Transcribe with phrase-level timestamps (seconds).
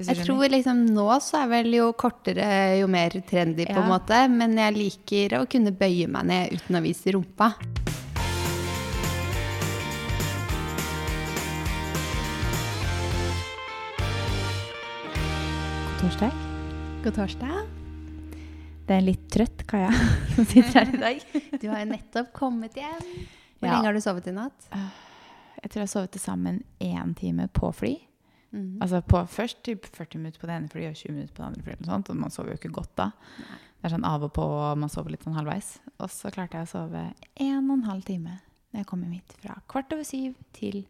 [0.00, 2.46] Jeg tror liksom nå så er vel jo kortere
[2.78, 3.98] jo mer trendy, på en Ja.
[3.98, 4.22] måte.
[4.30, 7.52] Men jeg liker å kunne bøye meg ned uten å vise rumpa.
[15.86, 16.32] God torsdag.
[17.04, 17.66] God torsdag.
[18.86, 19.92] Det er litt trøtt Kaja
[20.34, 21.26] som sitter her i dag.
[21.62, 23.02] Du har jo nettopp kommet hjem.
[23.60, 23.76] Hvor Ja.
[23.76, 24.66] lenge har du sovet i natt?
[24.72, 27.92] Jeg tror jeg har sovet til sammen én time på fly.
[28.52, 28.78] Mhm.
[28.84, 31.48] Altså på først typ 40 minutter på det ene flyet og 20 minutter på det
[31.50, 31.86] andre flyet.
[31.86, 33.10] sånt, Og man sover jo ikke godt da.
[33.82, 35.78] Det er sånn av og på, og man sover litt sånn halvveis.
[35.98, 38.40] Og så klarte jeg å sove en og en halv time
[38.72, 39.32] når jeg kom hit.
[39.42, 40.84] Fra kvart over syv til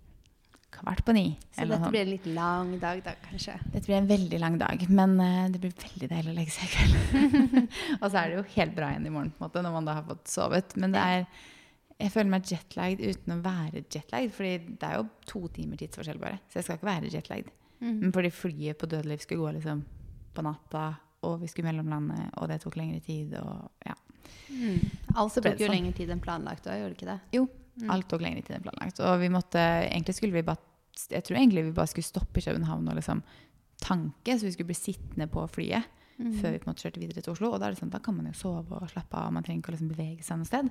[0.72, 1.24] kvart på ni.
[1.52, 1.92] Så eller dette sånn.
[1.94, 3.56] blir en litt lang dag, da, kanskje.
[3.72, 6.68] Dette blir en veldig lang dag, men uh, det blir veldig deilig å legge seg
[6.68, 6.94] i kveld.
[8.00, 9.90] og så er det jo helt bra igjen i morgen, på en måte, når man
[9.90, 10.76] da har fått sovet.
[10.80, 11.26] Men det er,
[12.02, 16.18] jeg føler meg jetlagd uten å være jetlagd, fordi det er jo to timer tidsforskjell
[16.22, 16.40] bare.
[16.50, 17.50] Så jeg skal ikke være jetlagd.
[17.82, 17.96] Mm.
[18.04, 19.82] Men fordi flyet på dødeliv skulle gå liksom
[20.34, 20.84] på natta,
[21.22, 23.94] og vi skulle mellomlande, og det tok lengre tid, og ja.
[24.50, 24.78] Mm.
[25.16, 25.74] Alt tok jo sånn.
[25.76, 27.20] lengre tid enn planlagt òg, gjorde det ikke det?
[27.38, 27.88] Jo, Mm.
[27.88, 28.98] alt tok lengre tid enn planlagt.
[29.00, 30.60] Og vi måtte, egentlig skulle vi bare,
[31.08, 33.22] jeg tror egentlig vi bare skulle stoppe i København og liksom
[33.80, 35.84] tanke, så vi skulle bli sittende på flyet.
[36.18, 36.34] mm.
[36.38, 37.48] før vi på en måte kjørte videre til Oslo.
[37.52, 39.62] Og da, er det sånn, da kan man jo sove og slappe av, man trenger
[39.62, 40.68] ikke å liksom bevege seg noe sted.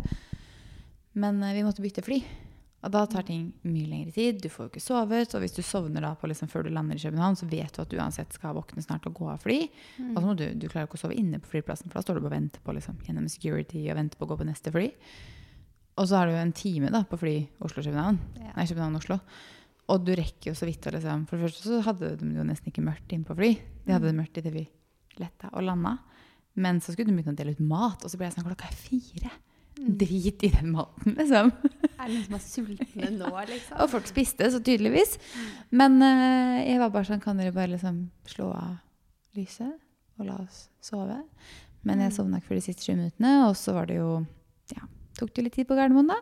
[1.13, 2.21] Men eh, vi måtte bytte fly.
[2.81, 4.39] Og da tar ting mye lengre tid.
[4.41, 5.35] Du får jo ikke sovet.
[5.37, 7.83] Og hvis du sovner da på liksom før du lander i København, så vet du
[7.83, 9.59] at du uansett skal våkne snart og gå av fly.
[9.99, 10.15] Mm.
[10.15, 12.17] Og så må du, du klarer ikke å sove inne på flyplassen, for da står
[12.17, 14.73] du bare og venter på liksom, gjennom security og venter på å gå på neste
[14.73, 14.87] fly.
[16.01, 18.17] Og så har du en time da på fly Oslo-København.
[18.41, 18.55] Ja.
[18.55, 19.19] Nei, København-Oslo.
[19.91, 22.45] Og du rekker jo så vidt å liksom For det første så hadde de jo
[22.47, 23.51] nesten ikke mørkt inne på fly.
[23.85, 24.65] De hadde det mørkt idet vi
[25.19, 25.97] letta og landa.
[26.57, 28.71] Men så skulle de begynne å dele ut mat, og så ble jeg sånn klokka
[28.71, 29.31] er fire.
[29.81, 29.95] Mm.
[29.97, 31.47] Drit i den maten, liksom.
[31.97, 33.79] Er det noen som er sultne nå, liksom?
[33.81, 35.15] Og folk spiste, så tydeligvis.
[35.73, 38.75] Men uh, jeg var bare sånn Kan dere bare liksom slå av
[39.37, 39.73] lyset
[40.19, 41.17] og la oss sove?
[41.81, 42.15] Men jeg Mm.
[42.19, 44.25] sovna ikke for de siste sju minuttene, og så var det jo
[44.75, 44.85] Ja,
[45.17, 46.19] tok det litt tid på Gardermoen, da.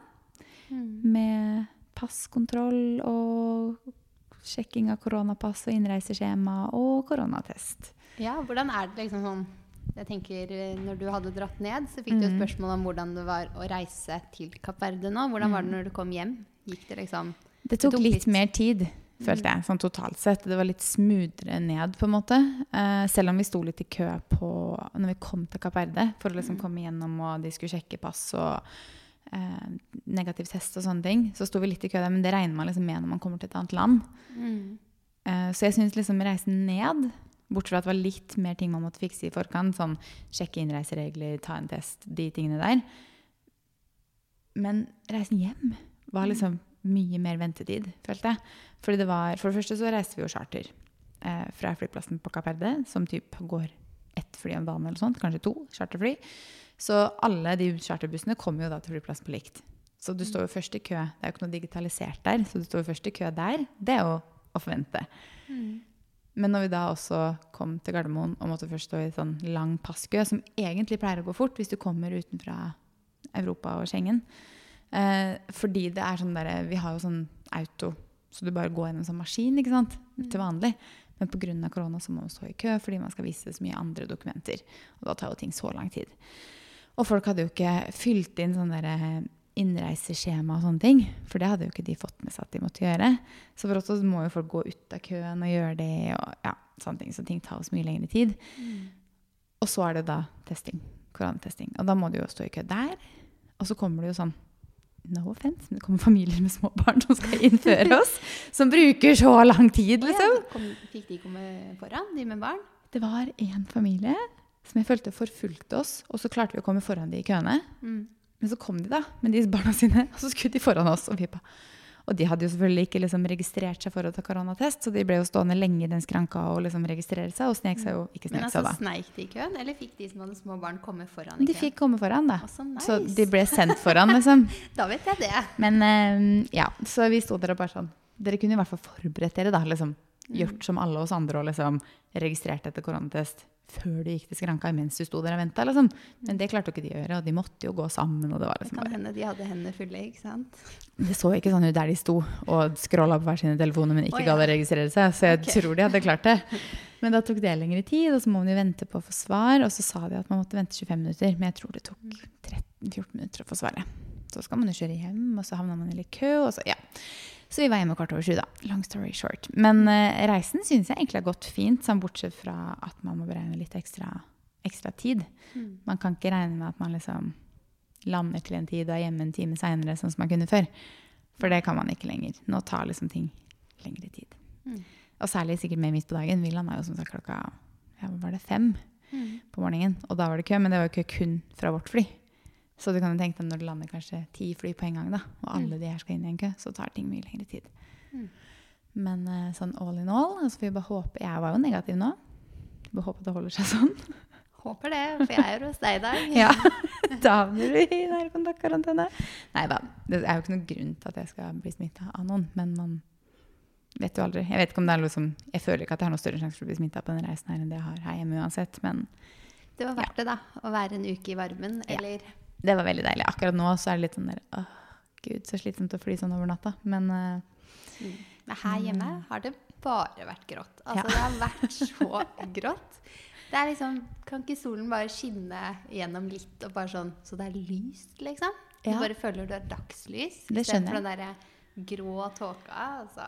[0.72, 1.04] Mm.
[1.04, 1.68] Med
[2.00, 3.78] passkontroll og
[4.46, 7.92] sjekking av koronapass og innreiseskjema og koronatest.
[8.24, 9.44] Ja, hvordan er det liksom sånn
[9.96, 12.40] Jeg tenker eh, Når du hadde dratt ned, så fikk du et Mhm.
[12.42, 15.30] spørsmål om hvordan det var å reise til Kapp Verde nå.
[15.30, 15.76] Hvordan var det Mhm.
[15.78, 16.46] når du kom hjem?
[16.68, 17.34] Gikk det liksom
[17.68, 18.28] Det tok, tok litt, litt.
[18.28, 18.88] mer tid,
[19.22, 20.44] følte jeg, sånn totalt sett.
[20.44, 22.66] Det var litt smoothere ned, på en måte.
[22.74, 26.14] Eh, selv om vi sto litt i kø på, når vi kom til Kapp Verde,
[26.20, 26.62] for å liksom Mm.
[26.62, 28.62] komme gjennom, og de skulle sjekke pass og
[29.32, 29.70] eh,
[30.08, 32.54] negativ test og sånne ting, så sto vi litt i kø der, men det regner
[32.56, 34.02] man liksom med når man kommer til et annet land.
[35.26, 37.12] Eh, så jeg syns liksom reisen ned,
[37.50, 39.98] bortsett fra at det var litt mer ting man måtte fikse i forkant, sånn
[40.36, 42.84] sjekke innreiseregler, ta en test, de tingene der.
[44.60, 45.74] Men reisen hjem
[46.14, 46.60] var liksom
[46.90, 48.56] mye mer ventetid, følte jeg.
[48.86, 52.32] Fordi det var, for det første så reiste vi jo charter eh, fra flyplassen på
[52.34, 53.68] Kapp Verde, som typ går
[54.20, 56.16] ett fly om dagen eller sånt, kanskje to charterfly.
[56.80, 56.96] Så
[57.26, 59.62] alle de charterbussene kommer jo da til flyplassen på likt.
[60.00, 60.96] Så du står jo først i kø.
[60.96, 63.66] Det er jo ikke noe digitalisert der, så du står jo først i kø der.
[63.76, 64.20] Det er jo
[64.56, 65.04] å forvente.
[66.40, 67.22] Men når vi da også
[67.56, 71.28] kom til Gardermoen og måtte først stå i sånn lang passkø, som egentlig pleier å
[71.28, 72.74] gå fort hvis du kommer utenfra
[73.36, 74.22] Europa og Schengen
[74.96, 77.20] eh, Fordi det er sånn derre Vi har jo sånn
[77.58, 77.92] auto,
[78.32, 79.98] så du bare går gjennom sånn maskin, ikke sant?
[80.30, 80.76] Til vanlig.
[81.20, 81.70] Men pga.
[81.74, 84.62] korona så må man stå i kø fordi man skal vise så mye andre dokumenter.
[85.02, 86.08] Og da tar jo ting så lang tid.
[87.00, 89.24] Og folk hadde jo ikke fylt inn sånn derre
[89.60, 91.02] innreiseskjema og sånne ting.
[91.30, 93.12] For det hadde jo ikke de fått med seg at de måtte gjøre.
[93.60, 96.16] Så for oss må jo folk gå ut av køen og gjøre det.
[96.16, 97.16] og ja, sånne ting.
[97.16, 98.36] Så ting tar oss mye lengre tid.
[99.60, 100.82] Og så er det da testing.
[101.16, 101.74] Koronatesting.
[101.80, 102.96] Og da må du jo stå i kø der.
[103.60, 104.36] Og så kommer det jo sånn
[105.10, 108.12] No offense, men det kommer familier med små barn som skal innføre oss.
[108.58, 110.34] Som bruker så lang tid, liksom.
[110.36, 111.46] ja, kom, fikk de komme
[111.80, 112.60] foran, de med barn?
[112.94, 114.14] Det var én familie
[114.68, 117.56] som jeg følte forfulgte oss, og så klarte vi å komme foran de i køene.
[117.82, 118.04] Mm.
[118.40, 121.10] Men så kom de da, med de barna sine, og så skulle de foran oss.
[121.12, 121.44] Og, vi bare
[122.10, 125.04] og de hadde jo selvfølgelig ikke liksom registrert seg for å ta koronatest, så de
[125.06, 128.08] ble jo stående lenge i den skranka og liksom registrere seg, og snek seg jo
[128.18, 128.74] ikke Men snek altså, seg da.
[128.80, 131.52] sneik de i køen, eller fikk de som hadde små barn, komme foran i køen?
[131.52, 132.40] De fikk komme foran, da.
[132.42, 132.88] Å, så nice.
[132.88, 134.48] Så de ble sendt foran, liksom.
[134.80, 135.46] Da vet jeg det.
[135.62, 136.28] Men eh,
[136.58, 139.54] ja, så vi sto der og bare sånn Dere kunne i hvert fall forberedt dere,
[139.54, 139.62] da.
[139.64, 139.94] liksom
[140.30, 141.80] Gjort som alle oss andre og liksom
[142.22, 145.66] registrert etter koronatest før du gikk til skranka mens du sto der og venta.
[145.68, 145.90] Liksom.
[146.28, 148.34] Men det klarte jo ikke de å gjøre, og de måtte jo gå sammen.
[148.34, 150.62] og Det var Det liksom kan hende de hadde hendene fulle, ikke sant?
[150.98, 154.10] Det så ikke sånn ut der de sto og scrolla på hver sine telefoner, men
[154.10, 154.32] ikke oh, ja.
[154.32, 155.16] gadd å registrere seg.
[155.16, 155.56] Så jeg okay.
[155.62, 156.38] tror de hadde klart det.
[157.00, 159.14] Men da tok det lengre tid, og så må man jo vente på å få
[159.16, 159.64] svar.
[159.64, 162.18] Og så sa de at man måtte vente 25 minutter, men jeg tror det tok
[162.44, 164.09] 13-14 minutter å få svaret.
[164.30, 166.64] Så skal man jo kjøre hjem, og så havna man i litt kø, og så
[166.68, 166.78] ja.
[167.50, 168.46] Så vi var hjemme kvart over sju, da.
[168.70, 169.50] Long story short.
[169.58, 173.26] Men uh, reisen syns jeg egentlig har gått fint, sånn bortsett fra at man må
[173.30, 174.12] beregne litt ekstra,
[174.68, 175.26] ekstra tid.
[175.90, 177.34] Man kan ikke regne med at man liksom
[178.06, 180.70] lander til en tid og er hjemme en time seinere, sånn som man kunne før.
[181.42, 182.38] For det kan man ikke lenger.
[182.52, 183.32] Nå tar liksom ting
[183.86, 184.30] lengre tid.
[185.20, 186.44] Og særlig sikkert mer midt på dagen.
[186.44, 187.42] Vi landa jo som sagt klokka
[188.00, 188.74] ja, var det fem
[189.10, 189.98] på morgenen.
[190.08, 192.06] Og da var det kø, men det var jo kø kun fra vårt fly.
[192.80, 195.10] Så du kan jo tenke deg når det lander kanskje ti fly på en gang,
[195.12, 197.46] da, og alle de her skal inn i en kø, så tar ting mye lengre
[197.52, 197.68] tid.
[199.00, 202.14] Men eh, sånn all in all altså vi bare håper, Jeg var jo negativ nå.
[202.88, 203.92] Vi bare håper det holder seg sånn.
[204.60, 206.32] Håper det, for jeg er hos deg i dag.
[206.42, 206.50] Ja,
[207.24, 209.06] Da blir du i nærkontaktkarantene.
[209.56, 209.78] Nei da.
[210.10, 212.44] Det er jo ikke noen grunn til at jeg skal bli smitta av noen.
[212.60, 212.98] Men man
[214.00, 214.44] vet jo aldri.
[214.50, 216.22] Jeg vet ikke om det er noe som, jeg føler ikke at jeg har noen
[216.26, 218.20] større sjanse for å bli smitta på denne reisen her enn det jeg har her
[218.20, 218.82] hjemme uansett.
[218.86, 219.06] Men
[219.80, 220.38] Det var verdt det, da.
[220.60, 221.80] Å være en uke i varmen.
[221.88, 222.02] Ja.
[222.62, 223.26] Det var veldig deilig.
[223.30, 224.66] Akkurat nå så er det litt sånn der Åh,
[225.24, 226.74] gud, så slitsomt å fly sånn over natta.
[226.84, 227.42] Men uh,
[228.48, 229.54] Men her hjemme har det
[229.84, 230.82] bare vært grått.
[230.86, 231.10] Altså, Ja.
[231.10, 232.24] Det har vært så
[232.60, 233.00] grått.
[233.50, 237.48] Det er liksom, Kan ikke solen bare skinne gjennom litt, og bare sånn, så det
[237.48, 238.52] er lyst, liksom?
[238.84, 239.00] Du Ja.
[239.00, 241.36] bare føler du har dagslys istedenfor den derre
[241.90, 242.76] grå tåka.
[243.02, 243.26] Altså.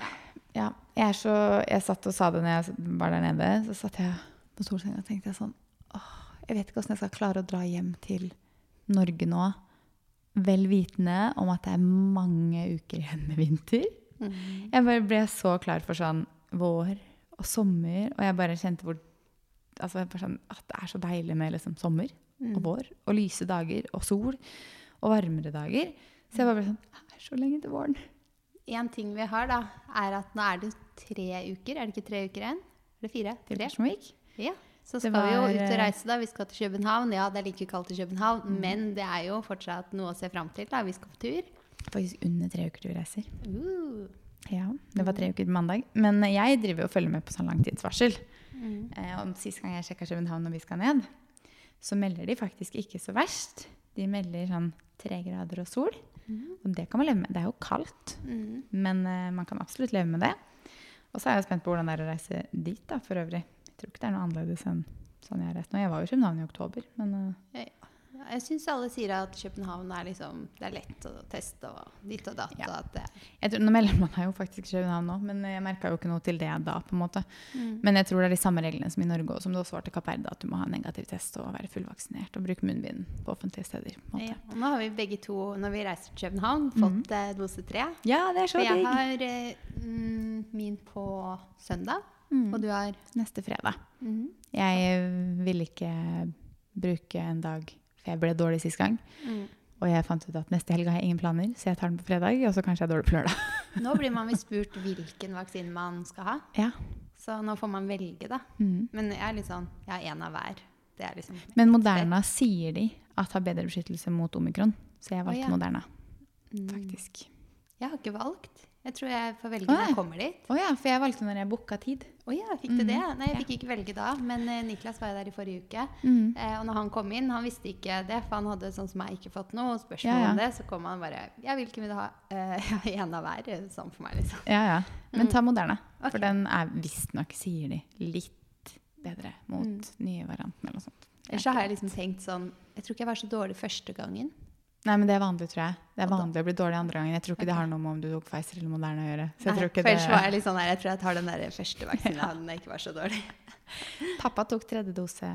[0.00, 0.08] Ja.
[0.54, 0.66] ja,
[0.96, 1.34] jeg så
[1.68, 3.48] Jeg satt og sa det når jeg var der nede.
[3.68, 4.12] Så satt jeg
[4.56, 5.54] på solsenga og tenkte jeg sånn
[5.94, 6.10] Åh,
[6.48, 8.30] jeg vet ikke åssen jeg skal klare å dra hjem til
[8.94, 9.48] Norge nå,
[10.46, 13.86] vel vitende om at det er mange uker igjen med vinter.
[14.20, 16.92] Jeg bare ble så klar for sånn vår
[17.38, 18.98] og sommer, og jeg bare kjente hvor
[19.80, 22.10] altså bare sånn, at det er så deilig med liksom sommer
[22.50, 24.34] og vår og lyse dager og sol
[25.00, 25.92] og varmere dager.
[26.30, 27.96] Så jeg bare ble sånn Det er så lenge til våren.
[28.70, 29.64] En ting vi har, da,
[29.98, 30.70] er at nå er det
[31.00, 31.76] tre uker.
[31.76, 32.60] Er det ikke tre uker igjen?
[32.60, 33.32] Er det fire?
[33.48, 34.12] Til Som gikk.
[34.38, 34.52] Ja.
[34.90, 36.16] Så skal skal vi jo ut og eh, reise, da.
[36.18, 37.12] Vi skal til København.
[37.14, 38.56] Ja, det er like kaldt i København, Mm.
[38.60, 40.66] men det er jo fortsatt noe å se fram til.
[40.70, 40.82] da.
[40.82, 41.42] Vi skal på tur.
[41.92, 43.24] Faktisk under tre uker vi reiser.
[43.46, 44.08] Uh.
[44.50, 44.66] Ja,
[44.96, 45.84] Det var tre uker på mandag.
[45.94, 48.16] Men jeg driver og følger med på sånn langtidsvarsel.
[48.54, 48.90] Mm.
[48.98, 51.02] Eh, og Sist gang jeg sjekka København når vi skal ned,
[51.80, 53.68] så melder de faktisk ikke så verst.
[53.96, 55.90] De melder sånn tre grader og sol.
[56.64, 57.30] Og det kan man leve med.
[57.32, 58.62] Det er jo kaldt, Mm.
[58.72, 60.34] men eh, man kan absolutt leve med det.
[61.12, 63.42] Og så er jeg spent på hvordan det er å reise dit, da, for øvrig.
[63.80, 64.82] Tror ikke det er noe annerledes enn
[65.26, 65.84] sånn jeg har rett nå.
[65.84, 67.14] Jeg var jo i København i oktober, men
[67.54, 67.70] eh,
[68.20, 72.00] Ja, Jeg syns alle sier at København er liksom Det er lett å teste og
[72.10, 72.56] ditt og datt.
[72.58, 72.68] Ja.
[72.74, 75.92] Og jeg tror, Nå melder man seg jo faktisk i København nå, men jeg merka
[75.92, 76.76] jo ikke noe til det da.
[76.84, 77.22] på en måte.
[77.54, 79.78] Men jeg tror det er de samme reglene som i Norge, og som det også
[79.78, 82.66] var til Kapp Verde, at du må ha negativ test og være fullvaksinert og bruke
[82.66, 83.98] munnbind på offentlige steder.
[84.10, 84.36] på ja.
[84.52, 87.36] Nå har vi begge to, når vi reiser til København, fått mm.
[87.40, 87.88] dose tre.
[88.08, 88.70] Ja, det er så digg.
[88.70, 91.04] jeg har eh, mm, min på
[91.62, 92.52] søndag, Mm.
[92.54, 93.74] og du har Neste fredag.
[94.00, 94.28] Mm.
[94.54, 95.00] Jeg
[95.44, 95.90] ville ikke
[96.80, 97.64] bruke en dag,
[98.00, 98.98] for jeg ble dårlig sist gang.
[99.26, 99.48] Mm.
[99.80, 101.98] Og jeg fant ut at neste helg har jeg ingen planer, så jeg tar den
[101.98, 102.42] på fredag.
[102.46, 103.36] Og så kanskje jeg er dårlig på lørdag.
[103.84, 106.36] Nå blir man visst spurt hvilken vaksine man skal ha.
[106.58, 106.70] Ja.
[107.20, 108.38] Så nå får man velge, da.
[108.58, 108.88] Mm.
[108.96, 110.60] Men jeg er litt sånn Jeg har én av hver.
[110.96, 112.86] Det er liksom Men Moderna sier de
[113.20, 114.72] at har bedre beskyttelse mot omikron.
[115.00, 115.54] Så jeg valgte oh, ja.
[115.56, 115.82] Moderna,
[116.50, 116.66] Mm.
[116.66, 117.20] faktisk.
[117.78, 118.64] Jeg har ikke valgt.
[118.80, 120.36] Jeg tror jeg får velge når jeg kommer dit.
[120.48, 122.04] Å ja, for jeg valgte når jeg booka tid.
[122.24, 122.96] Å ja, fikk du det?
[123.18, 124.14] Nei, jeg fikk ikke velge da.
[124.24, 125.84] Men eh, Niklas var jo der i forrige uke.
[126.00, 126.30] Mm.
[126.32, 129.02] Eh, og når han kom inn, han visste ikke det, for han hadde sånn som
[129.02, 130.30] meg ikke fått noe spørsmål Ja, ja.
[130.32, 130.48] om det.
[130.56, 132.08] Så kom han bare Ja, hvilken vil du ha?
[132.32, 133.52] Eh, en av hver.
[133.74, 134.40] Sånn for meg, liksom.
[134.48, 134.80] Ja, ja.
[135.12, 135.76] Men ta Moderna.
[135.98, 136.14] okay.
[136.14, 140.04] For den er visstnok, sier de, litt bedre mot Mm.
[140.06, 141.06] nye varianten eller noe sånt.
[141.28, 143.92] Ellers så har jeg liksom tenkt sånn Jeg tror ikke jeg var så dårlig første
[143.96, 144.30] gangen.
[144.88, 145.76] Nei, men det er vanlig, tror jeg.
[145.92, 147.16] Det er vanlig å bli dårlig andre gangen.
[147.18, 149.26] Jeg tror ikke det har noe med om du tok Pfizer eller Moderna å gjøre.
[149.34, 149.92] Så jeg Nei, tror ikke det...
[150.08, 152.28] var jeg litt sånn her, jeg tror jeg tar den der første vaksinen ja.
[152.38, 153.20] den ikke var så dårlig.
[154.22, 155.28] Pappa tok tredje dose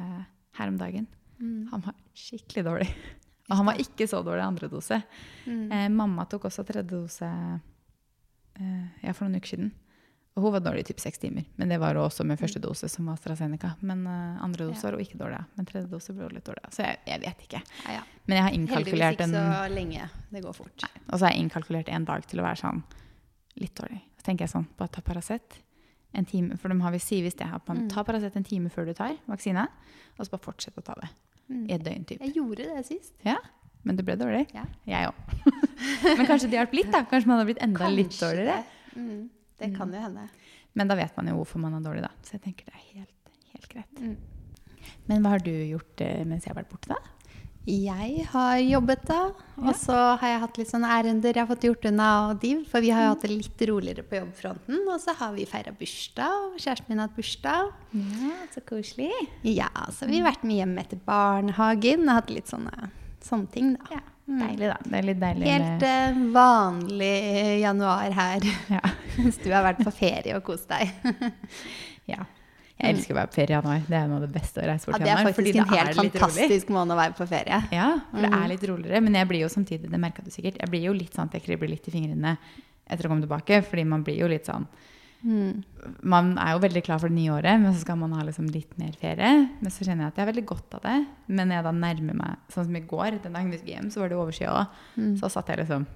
[0.57, 1.05] her om dagen.
[1.37, 1.61] Mm.
[1.75, 2.89] Han var skikkelig dårlig.
[3.45, 4.97] Og han var ikke så dårlig andre dose.
[5.45, 5.65] Mm.
[5.69, 9.69] Eh, mamma tok også tredje dose eh, ja, for noen uker siden.
[10.35, 11.45] Hun var dårlig i typ seks timer.
[11.55, 13.69] Men det var hun også med første dose, som var AstraZeneca.
[13.81, 14.89] Men uh, andre dose Ja.
[14.89, 15.45] var hun ikke dårlig av.
[15.55, 16.71] Men tredje dose ble hun litt dårlig av.
[16.75, 17.61] Så jeg, jeg vet ikke.
[17.85, 18.01] Ja, ja.
[18.27, 20.09] Men jeg har Heldigvis innkalkulert ikke en så lenge.
[20.35, 20.83] Det går fort.
[21.07, 22.83] Og så har jeg innkalkulert en dag til å være sånn
[23.63, 24.01] litt dårlig.
[24.19, 25.61] Så tenker jeg sånn, bare ta Paracet
[26.15, 27.89] en time, for de har visst det, at man Mm.
[27.91, 29.67] tar Paracet en time før du tar vaksine,
[30.19, 31.09] og så bare fortsett å ta det
[31.49, 31.69] Mm.
[31.69, 32.19] i et døgn typ.
[32.21, 33.13] Jeg gjorde det sist.
[33.23, 33.37] Ja,
[33.83, 34.47] men du ble dårlig.
[34.53, 34.65] Ja.
[34.85, 35.15] Jeg òg.
[36.17, 37.03] men kanskje det hjalp litt, da.
[37.05, 38.63] Kanskje man hadde blitt enda litt Kanskje dårligere.
[38.93, 40.27] Det, mm, det kan jo hende.
[40.75, 42.11] Men da vet man jo hvorfor man er dårlig, da.
[42.25, 44.01] Så jeg tenker det er helt, helt greit.
[44.01, 44.15] Mm.
[45.09, 47.15] Men hva har du gjort eh, mens jeg har vært borte, da?
[47.65, 49.21] Jeg har jobbet da,
[49.57, 52.59] og så har jeg hatt litt sånne ærender jeg har fått gjort unna og Div.
[52.69, 54.83] For vi har jo hatt det litt roligere på jobbfronten.
[54.83, 57.71] Og så har vi feira bursdag, og kjæresten min har hatt bursdag.
[57.95, 59.09] Ja, så koselig.
[59.49, 62.91] Ja, så vi har vært mye hjemme etter barnehagen og hatt litt sånne,
[63.25, 63.97] sånne ting, da.
[63.97, 64.03] Ja.
[64.25, 64.77] Deilig, da.
[64.81, 67.11] Det er litt deilig Helt eh, vanlig
[67.61, 68.47] januar her.
[68.73, 68.81] ja.
[69.19, 70.89] Mens du har vært på ferie og kost deg.
[72.13, 72.25] ja.
[72.75, 73.83] Jeg elsker å være på ferie i januar.
[73.87, 75.29] Det er noe av det beste å reise Ja, bort i det er januar.
[75.29, 77.59] faktisk en helt fantastisk måned å være på ferie.
[77.71, 79.01] Ja, for det er litt roligere.
[79.05, 81.37] Men jeg blir jo samtidig, det merka du sikkert, jeg blir jo litt sånn at
[81.37, 82.33] jeg kribler litt i fingrene
[82.89, 83.61] etter å komme tilbake.
[83.69, 84.67] Fordi man blir jo litt sånn
[85.25, 88.47] Man er jo veldig klar for det nye året, men så skal man ha liksom
[88.53, 89.31] litt mer ferie.
[89.61, 90.97] Men så kjenner jeg at jeg har veldig godt av det.
[91.27, 93.89] Men når jeg da nærmer meg Sånn som i går, den dagen vi skulle hjem,
[93.93, 94.77] så var det overskya òg.
[95.21, 95.87] Så satt jeg liksom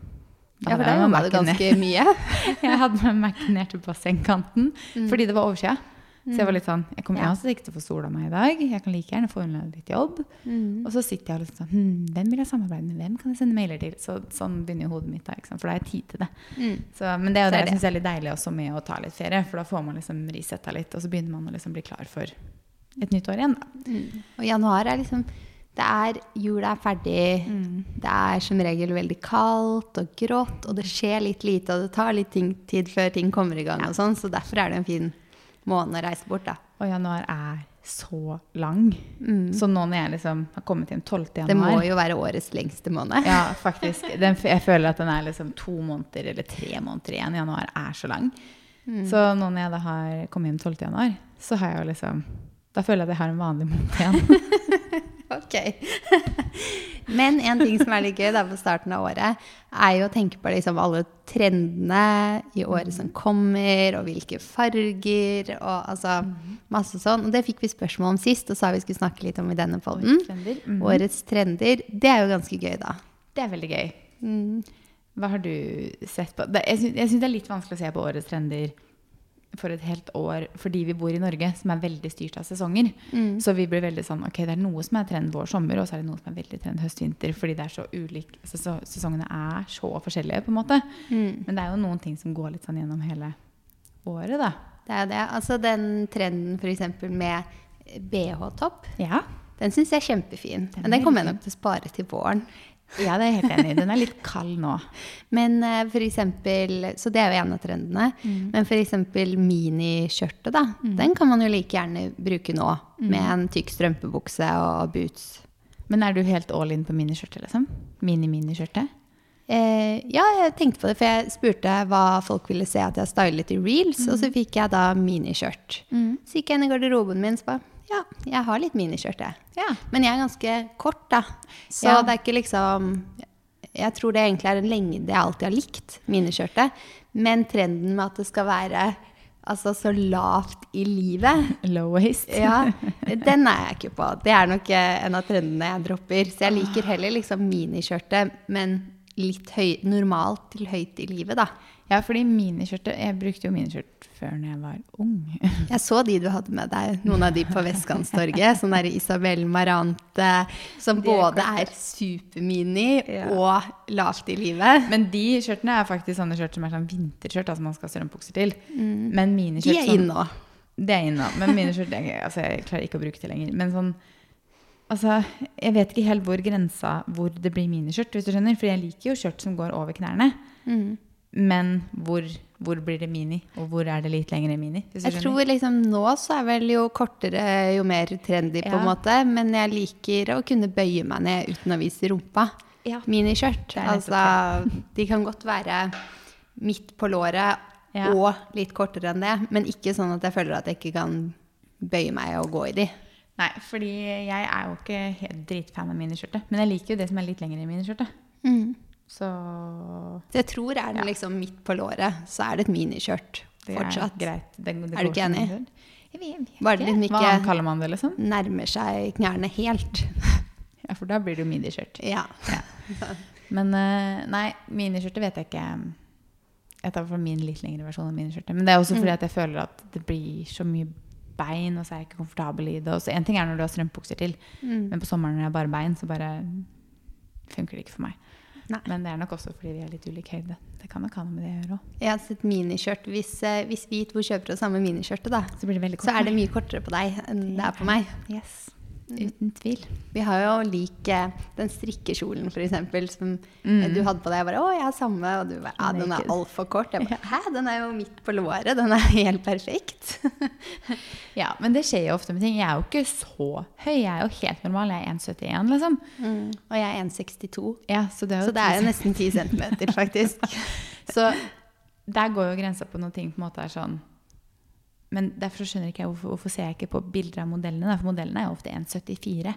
[0.66, 2.06] Ja, for da var det jobba du ganske mye.
[2.66, 4.74] Jeg hadde med Mac-en ned til bassengkanten
[5.08, 5.78] fordi det var overskya.
[6.26, 7.30] Så jeg var litt sånn Jeg kommer Ja.
[7.32, 8.60] også ikke til å få sola meg i dag.
[8.62, 10.20] Jeg kan like gjerne få unna litt jobb.
[10.86, 12.98] Og så sitter jeg og liksom sånn hm, Hvem vil jeg samarbeide med?
[13.00, 13.96] Hvem kan jeg sende mailer til?
[13.98, 15.34] Så, sånn begynner jo hodet mitt da.
[15.58, 16.30] For da har jeg tid til det.
[17.00, 19.00] Så, men det er jo det jeg syns er litt deilig også med å ta
[19.02, 19.44] litt ferie.
[19.50, 22.06] For da får man liksom resetta litt, og så begynner man å liksom bli klar
[22.06, 22.24] for
[23.02, 23.56] et nytt år igjen.
[23.56, 23.68] da.
[24.40, 25.24] Og januar er liksom
[25.80, 27.46] det er, Jula er ferdig,
[28.02, 31.94] det er som regel veldig kaldt og grått, og det skjer litt lite, og det
[31.96, 34.78] tar litt ting, tid før ting kommer i gang, og sånn, så derfor er det
[34.82, 35.14] en fin
[35.70, 36.46] måned å reise bort.
[36.48, 36.58] da.
[36.80, 38.90] Og januar er så lang.
[39.56, 41.26] Så nå når jeg liksom har kommet hjem 12.
[41.42, 43.26] januar Det må jo være årets lengste måned.
[43.26, 44.06] Ja, faktisk.
[44.20, 47.40] Den, jeg føler at den er liksom to måneder eller tre måneder igjen.
[47.42, 48.30] Januar er så lang.
[49.10, 50.76] Så nå når jeg da har kommet hjem 12.
[50.88, 52.24] januar, så har jeg jo liksom
[52.74, 54.79] Da føler jeg at jeg har en vanlig måned igjen.
[55.30, 55.56] Ok.
[57.20, 59.38] Men en ting som er litt gøy da på starten av året,
[59.70, 65.56] er jo å tenke på liksom alle trendene i året som kommer, og hvilke farger,
[65.58, 66.20] og altså
[66.74, 67.28] masse sånn.
[67.28, 69.58] Og det fikk vi spørsmål om sist, og sa vi skulle snakke litt om i
[69.58, 69.82] denne.
[69.82, 70.60] Trender.
[70.66, 70.84] Mhm.
[70.86, 71.82] Årets trender.
[71.90, 72.98] Det er jo ganske gøy, da.
[73.34, 73.90] Det er veldig gøy.
[75.20, 75.54] Hva har du
[76.08, 76.46] sett på?
[76.56, 78.70] Jeg syns det er litt vanskelig å se på årets trender
[79.60, 82.90] for et helt år fordi vi bor i Norge, som er veldig styrt av sesonger.
[83.44, 85.88] Så vi blir veldig sånn Ok, det er noe som er trend vår sommer, og
[85.90, 87.36] så er det noe som er veldig trend høst-vinter.
[87.38, 90.80] Fordi det er så ulik altså, Sesongene er så forskjellige, på en måte.
[91.12, 93.34] Men det er jo noen ting som går litt sånn gjennom hele
[94.10, 94.52] året, da.
[94.88, 95.24] Det er jo det.
[95.38, 97.04] Altså den trenden f.eks.
[97.12, 97.44] med
[98.10, 99.22] bh-topp, Ja.
[99.60, 100.70] den syns jeg er kjempefin.
[100.74, 102.42] Den Men den kommer jeg nok til å spare til våren.
[102.98, 103.78] Ja, det er jeg helt enig i.
[103.78, 104.76] Den er litt kald nå.
[105.36, 108.08] Men uh, for eksempel, Så det er jo en av trendene.
[108.24, 108.96] Men f.eks.
[109.38, 110.66] miniskjørtet, da.
[110.82, 112.72] Den kan man jo like gjerne bruke nå.
[113.06, 115.28] Med en tykk strømpebukse og boots.
[115.90, 117.66] Men er du helt all in på miniskjørtet, liksom?
[118.06, 118.92] Mini-miniskjørtet?
[119.50, 123.10] Eh, ja, jeg tenkte på det, for jeg spurte hva folk ville se at jeg
[123.10, 125.80] stylet i reels, og så fikk jeg da miniskjørt.
[126.30, 129.36] Så gikk jeg inn i garderoben min og bare Ja, jeg har litt miniskjørt, jeg.
[129.58, 129.70] Ja.
[129.92, 131.24] Men jeg er ganske kort, da.
[131.70, 132.02] Så Ja.
[132.04, 133.04] det er ikke liksom
[133.76, 136.72] Jeg tror det egentlig er en lengde jeg alltid har likt, miniskjørtet.
[137.14, 138.96] Men trenden med at det skal være
[139.48, 142.28] altså, så lavt i livet, Low waist?
[142.30, 142.72] ja,
[143.06, 144.08] den er jeg ikke på.
[144.24, 146.26] Det er nok eh, en av trendene jeg dropper.
[146.34, 148.76] Så jeg liker heller liksom miniskjørtet, men
[149.18, 151.48] litt høy, normalt til høyt i livet, da.
[151.90, 155.14] Ja, fordi miniskjørtet Jeg brukte jo miniskjørt før når jeg var ung.
[155.72, 158.58] Jeg så de du hadde med deg, noen av de på Vestkantstorget.
[158.60, 160.30] Sånn der Isabel Marante,
[160.78, 163.30] som både er supermini Ja.
[163.34, 164.86] og lavt i livet.
[164.92, 167.94] Men de skjørtene er faktisk sånne skjørt som er sånn vinterskjørt, altså man skal ha
[167.96, 168.54] strømpukser til.
[168.78, 170.28] Men De er sånn- inne nå.
[170.80, 171.26] Det er inne.
[171.42, 173.52] Men miniskjørt altså, jeg klarer ikke å bruke det lenger.
[173.54, 173.92] Men sånn
[174.90, 175.20] Altså,
[175.62, 178.56] jeg vet ikke helt hvor grensa hvor det blir miniskjørt, hvis du skjønner.
[178.58, 180.32] For jeg liker jo skjørt som går over knærne.
[181.32, 182.26] Men hvor,
[182.58, 184.82] hvor blir det mini, og hvor er det litt lengre mini?
[184.98, 188.86] Jeg tror liksom nå så er vel jo kortere jo mer trendy, på en Ja.
[188.88, 189.18] måte.
[189.30, 192.48] Men jeg liker å kunne bøye meg ned uten å vise rumpa.
[192.86, 193.02] Ja.
[193.06, 193.76] Miniskjørt.
[193.78, 195.92] Altså, de kan godt være
[196.62, 197.60] midt på låret
[197.94, 198.12] Ja.
[198.14, 201.34] og litt kortere enn det, men ikke sånn at jeg føler at jeg ikke kan
[201.84, 202.90] bøye meg og gå i de.
[203.40, 203.90] Nei, fordi
[204.28, 206.42] jeg er jo ikke helt dritfan av miniskjørtet.
[206.50, 208.08] Men jeg liker jo det som er litt lengre i miniskjørtet.
[209.10, 209.28] Så
[210.30, 211.04] Så jeg tror er den Ja.
[211.08, 214.22] liksom midt på låret, så er det et miniskjørt fortsatt.
[214.22, 214.42] er.
[214.58, 215.46] Det, det Er du ikke enig?
[215.50, 217.20] Jeg vet, jeg vet Bare den ikke.
[217.22, 218.14] Hva kaller man det, liksom?
[218.18, 220.06] Nærmer seg knærne helt.
[220.90, 222.00] Ja, for da blir det jo miniskjørt.
[222.02, 222.24] Ja.
[223.54, 225.66] Men eh, nei, miniskjørtet vet jeg ikke.
[226.82, 228.56] Jeg tar for min litt lengre versjon av miniskjørtet.
[228.58, 230.88] Men det er også fordi at jeg føler at det blir så mye
[231.38, 232.92] bein, og så er jeg ikke komfortabel i det.
[232.96, 235.52] Og så En ting er når du har strømpebukser til, men på sommeren når jeg
[235.52, 236.32] har bare bein, så bare
[237.54, 238.14] funker det ikke for meg.
[238.70, 238.82] Nei.
[238.92, 240.58] Men det er nok også fordi vi er litt ulik høyde.
[240.80, 241.94] Det kan nok ha noe med det å gjøre òg.
[242.04, 243.08] Jeg har sett miniskjørt.
[243.12, 246.36] Hvis, eh, hvis vi to kjøper det samme miniskjørtet, da, Så det så er det
[246.38, 248.06] mye kortere på deg enn det er på meg.
[248.30, 248.70] Yes.
[249.10, 249.86] Uten tvil.
[250.14, 251.10] Vi har jo lik
[251.58, 253.94] den strikkekjolen, eksempel, som Mm.
[253.94, 254.38] du hadde på deg.
[254.40, 256.92] Jeg bare 'Å, jeg har samme.' Og du bare 'Ja, den er altfor kort'.
[256.94, 258.76] Jeg bare 'Hæ, den er jo midt på låret.
[258.76, 260.20] Den er helt perfekt'.
[261.36, 262.56] Ja, men det skjer jo ofte med ting.
[262.58, 264.02] Jeg er jo ikke så høy.
[264.02, 264.90] Jeg er jo helt normal.
[264.90, 266.00] Jeg er 1,71, liksom.
[266.70, 267.76] Og jeg er 1,62.
[267.88, 270.38] Ja, så det er jo Så det er jo nesten 10 cm, faktisk.
[271.14, 271.34] Så
[272.12, 274.00] der går jo grensa på noen ting på en måte er sånn
[275.16, 277.98] Men derfor skjønner ikke jeg hvorfor, hvorfor ser jeg ikke på bilder av modellene.
[277.98, 279.54] For modellene er jo ofte 1,74.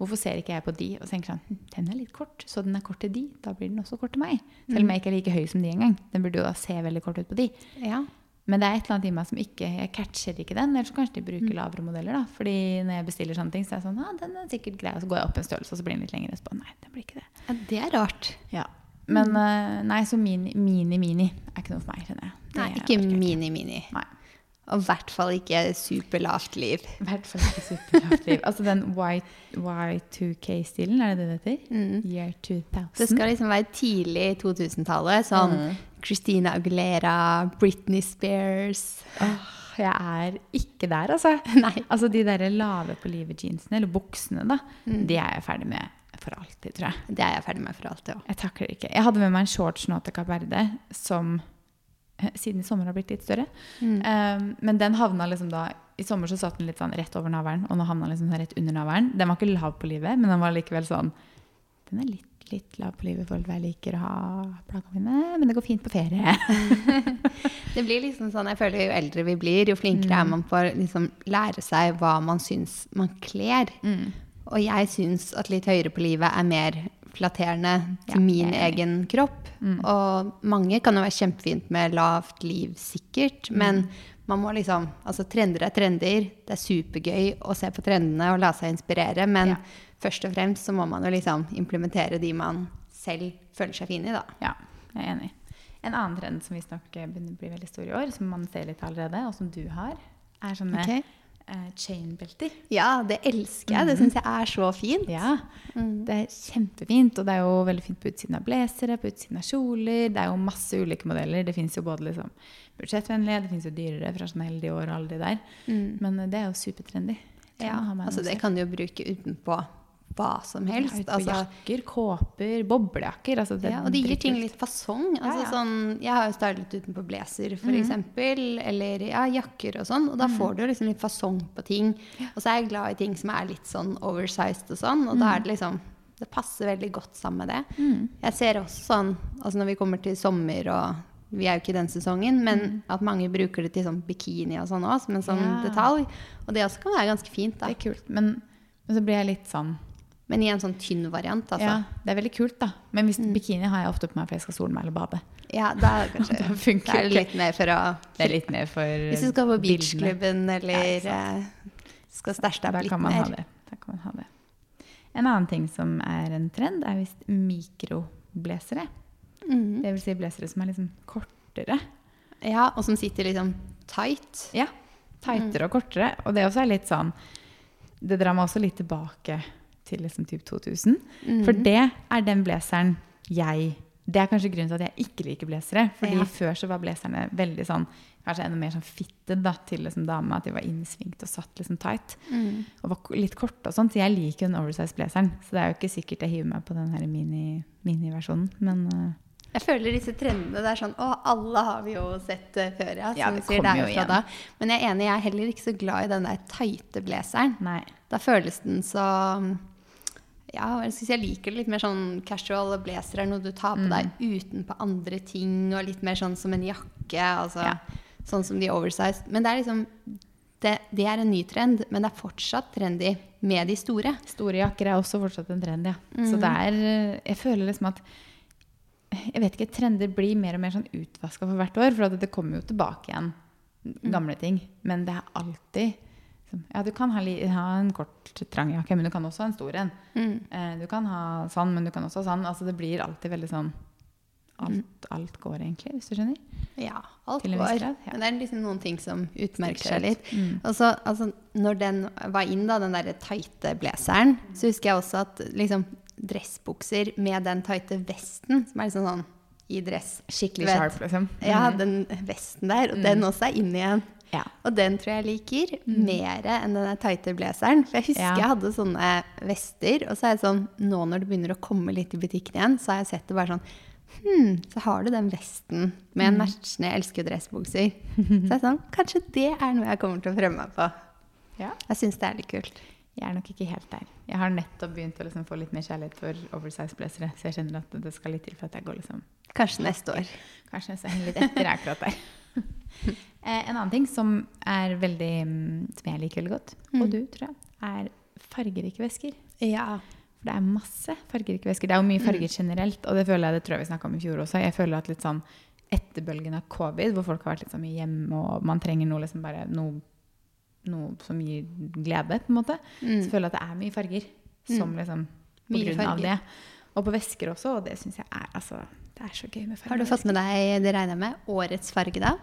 [0.00, 2.64] Hvorfor ser ikke jeg på de og tenker sånn hm, Den er litt kort, så
[2.66, 3.28] den er kort til de.
[3.44, 4.42] Da blir den også kort til meg.
[4.66, 5.94] Selv om jeg ikke er like høy som de engang.
[6.14, 7.46] Den burde jo da se veldig kort ut på de.
[7.84, 8.02] Ja.
[8.48, 10.74] Men det er et eller annet i meg som ikke Jeg catcher ikke den.
[10.74, 12.24] Eller så kanskje de bruker lavere modeller, da.
[12.34, 12.56] Fordi
[12.88, 14.96] når jeg bestiller sånne ting, så er jeg sånn ah, den er sikkert grei.
[14.96, 16.34] Og så går jeg opp en størrelse, og så blir den litt lengre.
[16.34, 17.26] Og så bare, nei, den blir ikke det.
[17.46, 18.32] ja, det er rart.
[18.50, 18.66] Ja.
[19.08, 22.34] Men eh, nei, så mini, mini, mini er ikke noe for meg, kjenner jeg.
[22.48, 23.82] Det Nei, ikke mini-mini.
[23.94, 24.06] Nei.
[24.68, 26.82] Og i hvert fall ikke superlavt liv.
[27.00, 28.40] I hvert fall ikke superlavt liv.
[28.44, 29.22] Altså den Y-
[29.58, 32.02] Y2K-stilen, er det det det heter?
[32.06, 32.88] Year 2000.
[32.98, 35.26] Det skal liksom være tidlig 2000-tallet.
[35.28, 35.54] Sånn
[36.04, 37.14] Christina Aguilera,
[37.58, 38.82] Britney Spears
[39.24, 39.46] Åh,
[39.78, 41.32] jeg er ikke der, altså.
[41.64, 41.74] Nei.
[41.88, 46.34] Altså de der lave på livet-jeansene, eller buksene, da, de er jeg ferdig med for
[46.34, 47.14] alltid, tror jeg.
[47.14, 48.22] Det er jeg ferdig med for alltid òg.
[48.26, 48.88] Jeg takler ikke.
[48.90, 51.36] Jeg hadde med meg en shorts nå til Kapp Verde som
[52.34, 53.46] siden i sommer har blitt litt større.
[53.80, 57.30] Um, men den havna liksom da I sommer så satt den litt sånn rett over
[57.32, 59.12] navlen, og nå havna den liksom sånn rett under navlen.
[59.18, 61.12] Den var ikke lav på livet, men den var likevel sånn
[61.88, 64.18] Den er litt, litt lav på livet i forhold til hva jeg liker å ha
[64.68, 66.36] plaggene mine, men det går fint på ferie.
[67.74, 70.56] Det blir liksom sånn, jeg føler Jo eldre vi blir, jo flinkere er man på
[70.58, 73.70] å liksom lære seg hva man syns man kler.
[74.48, 76.78] Og jeg syns at litt høyere på livet er mer
[77.18, 77.72] flatterende
[78.08, 79.48] til Ja, min egen kropp.
[79.84, 83.50] Og mange kan jo være kjempefint med lavt liv, sikkert.
[83.50, 83.88] Men
[84.28, 86.30] man må liksom Altså, trender er trender.
[86.46, 89.26] Det er supergøy å se på trendene og la seg inspirere.
[89.26, 89.56] Men Ja.
[90.00, 94.04] først og fremst så må man jo liksom implementere de man selv føler seg fin
[94.06, 94.22] i, da.
[94.40, 94.54] Ja,
[94.94, 95.30] jeg er enig.
[95.82, 98.66] En annen trend som visstnok begynner å bli veldig stor i år, som man ser
[98.66, 99.94] litt allerede, og som du har,
[100.42, 101.04] er sånne Ok.
[101.54, 102.54] Eh, chain-belter.
[102.72, 103.88] Ja, det elsker jeg.
[103.88, 105.08] Det syns jeg er så fint.
[105.10, 105.34] Ja,
[105.74, 107.18] det er kjempefint.
[107.20, 110.04] Og det er jo veldig fint på utsiden av blazere, på utsiden av kjoler.
[110.14, 111.46] Det er jo masse ulike modeller.
[111.48, 112.30] Det fins jo både liksom
[112.78, 115.42] budsjettvennlige, det fins jo dyrere fra Chanel, Dior og alle de der.
[115.66, 117.18] Men eh, det er jo supertrendy.
[117.58, 119.56] Ja, altså det kan du jo bruke utenpå
[120.18, 120.98] hva som helst.
[121.06, 123.40] Ja, altså, jakker, kåper, boblejakker.
[123.44, 125.12] Altså det ja, og det gir ting litt fasong.
[125.20, 125.50] Altså, ja.
[125.52, 130.08] Sånn, jeg har jo stylet utenpå blazer, for eksempel, eller ja, jakker og sånn.
[130.12, 131.94] Og da får du liksom litt fasong på ting.
[132.34, 135.18] Og så er jeg glad i ting som er litt sånn oversized og sånn, og
[135.22, 135.78] da er det liksom
[136.18, 137.60] Det passer veldig godt sammen med det.
[138.24, 141.70] Jeg ser også sånn, altså når vi kommer til sommer og vi er jo ikke
[141.70, 145.14] i den sesongen, men at mange bruker det til sånn bikini og sånn òg, som
[145.14, 145.62] en sånn Ja.
[145.68, 146.06] detalj.
[146.48, 147.68] Og det også kan være ganske fint, da.
[147.68, 148.08] Det er kult.
[148.08, 148.42] Men,
[148.88, 149.76] men så blir jeg litt sånn
[150.28, 151.64] Men i en sånn tynn variant, altså.
[151.64, 152.68] Ja, det er veldig kult, da.
[152.96, 155.20] Men hvis, bikini har jeg ofte på meg for jeg skal sole meg eller bade.
[155.48, 157.78] Ja, da det kanskje Da funker er litt mer for å
[158.18, 161.20] Det er litt mer for Hvis du skal på beachklubben eller ja,
[162.12, 163.32] skal stæsje deg opp litt mer.
[163.32, 163.46] det.
[163.70, 164.26] Da kan man ha det.
[165.16, 168.84] En annen ting som er en trend, er visst mikroblazere.
[169.48, 169.80] Mm.
[169.82, 171.78] Det vil si blazere som er liksom kortere.
[172.44, 173.54] Ja, og som sitter liksom
[173.88, 174.50] tight.
[174.54, 174.68] Ja,
[175.24, 176.12] tightere og kortere.
[176.28, 177.10] Og det også er litt sånn
[177.98, 179.40] Det drar meg også litt tilbake
[179.88, 180.98] til liksom typ 2000.
[181.46, 182.96] For det er den blazeren
[183.28, 183.74] jeg
[184.08, 185.90] Det er kanskje grunnen til at jeg ikke liker blazere.
[185.98, 186.24] Fordi Ja.
[186.24, 187.84] før så var blazerne veldig sånn
[188.28, 190.36] Kanskje enda mer sånn fitted da, til liksom dame.
[190.36, 192.16] At de var innsvingt og satt liksom tight.
[192.84, 193.88] Og var litt korte og sånn.
[193.92, 195.30] Så jeg liker den oversize blazeren.
[195.44, 198.50] Så det er jo ikke sikkert jeg hiver meg på den her mini- mini-versjonen.
[198.60, 199.12] Men uh,
[199.54, 202.96] Jeg føler disse trendene det er sånn Å, alle har vi jo sett eh, før,
[203.00, 203.14] ja.
[203.16, 204.08] Ja, det sier, kommer er jo igjen.
[204.08, 204.22] da.
[204.60, 207.56] Men jeg er enig, jeg er heller ikke så glad i den der tighte blazeren.
[208.10, 209.06] Da føles den så
[210.54, 212.76] ja, jeg jeg liker det litt mer sånn casual.
[212.82, 213.90] Blazer er noe du tar på Mm.
[213.90, 217.20] deg utenpå andre ting, og litt mer sånn som en jakke.
[217.20, 217.76] Altså, Ja.
[218.24, 219.26] Sånn som de oversized.
[219.28, 219.86] Men det er liksom
[220.60, 224.16] det, det er en ny trend, men det er fortsatt trendy med de store.
[224.26, 225.94] Store jakker er også fortsatt en trend, ja.
[226.26, 228.00] Så det er eh, Jeg føler liksom at
[229.32, 231.94] Jeg vet ikke, trender blir mer og mer sånn utvaska for hvert år.
[231.96, 233.32] For det kommer jo tilbake igjen
[234.10, 234.60] gamle ting.
[234.82, 235.94] Men det er alltid
[236.74, 239.52] Ja, du kan ha, ha en kort, trang jakke, men du kan også ha en
[239.52, 239.90] stor en.
[240.16, 242.46] Eh, Du kan ha sånn, men du kan også ha sånn.
[242.46, 243.72] Altså det blir alltid veldig sånn
[244.60, 246.38] Alt, alt går egentlig, hvis du skjønner.
[246.82, 246.98] Ja,
[247.30, 247.78] alt går.
[247.78, 247.92] ja.
[248.10, 250.24] Men det er liksom noen ting som utmerker seg litt.
[250.34, 250.56] Mm.
[250.64, 252.00] Og så, altså, når den
[252.34, 255.84] var inn, da, den derre tighte blazeren, så husker jeg også at liksom
[256.18, 259.24] dressbukser med den tighte vesten, som er liksom sånn
[259.70, 261.28] i dress Skikkelig sharp, liksom.
[261.44, 261.78] Ja, Mhm.
[261.78, 264.02] den vesten der, og den også er inn igjen.
[264.32, 264.42] Ja.
[264.68, 267.84] Og den tror jeg liker mer enn den tighte blazeren.
[267.88, 268.34] For jeg husker Ja.
[268.36, 269.10] jeg hadde sånne
[269.48, 272.58] vester, og så er det sånn Nå når det begynner å komme litt i butikken
[272.58, 273.68] igjen, så har jeg sett det bare sånn
[274.18, 277.90] Hm, så har du den vesten med en matchende Jeg elsker dressbukser.
[278.16, 280.86] Så jeg er sånn Kanskje det er noe jeg kommer til å prøve meg på.
[281.60, 281.72] Ja.
[281.88, 282.80] Jeg syns det er litt kult.
[283.18, 284.06] Jeg er nok ikke helt der.
[284.28, 287.80] Jeg har nettopp begynt å liksom få litt mer kjærlighet for oversize-blazere, så jeg kjenner
[287.80, 289.22] at det skal litt til for at jeg går liksom
[289.58, 290.28] Kanskje neste år.
[290.70, 292.18] Kanskje jeg år, litt etter akkurat der.
[293.38, 294.32] Eh, en annen ting som
[294.66, 297.54] er veldig mm, Som jeg liker veldig godt, og du, tror jeg,
[297.86, 298.08] er
[298.50, 299.36] fargerike vesker.
[299.62, 300.00] Ja.
[300.40, 301.88] For det er masse fargerike vesker.
[301.88, 304.10] Det er jo mye farger generelt, og det føler jeg det tror jeg vi snakka
[304.10, 304.60] om i fjor også.
[304.60, 305.40] Jeg føler at litt sånn
[305.94, 309.22] etterbølgen av covid, hvor folk har vært litt sånn mye hjemme, og man trenger noe
[309.22, 310.02] liksom bare noe,
[310.90, 314.30] noe som gir glede, på en måte, så føler jeg at det er mye farger.
[314.68, 315.24] Som liksom
[315.68, 316.36] på Mye grunn av det.
[316.96, 318.82] Og på vesker også, og det syns jeg er altså
[319.18, 319.90] Det er så gøy med farger.
[319.90, 322.36] Har du fått med deg, det regner jeg med, årets farge, da?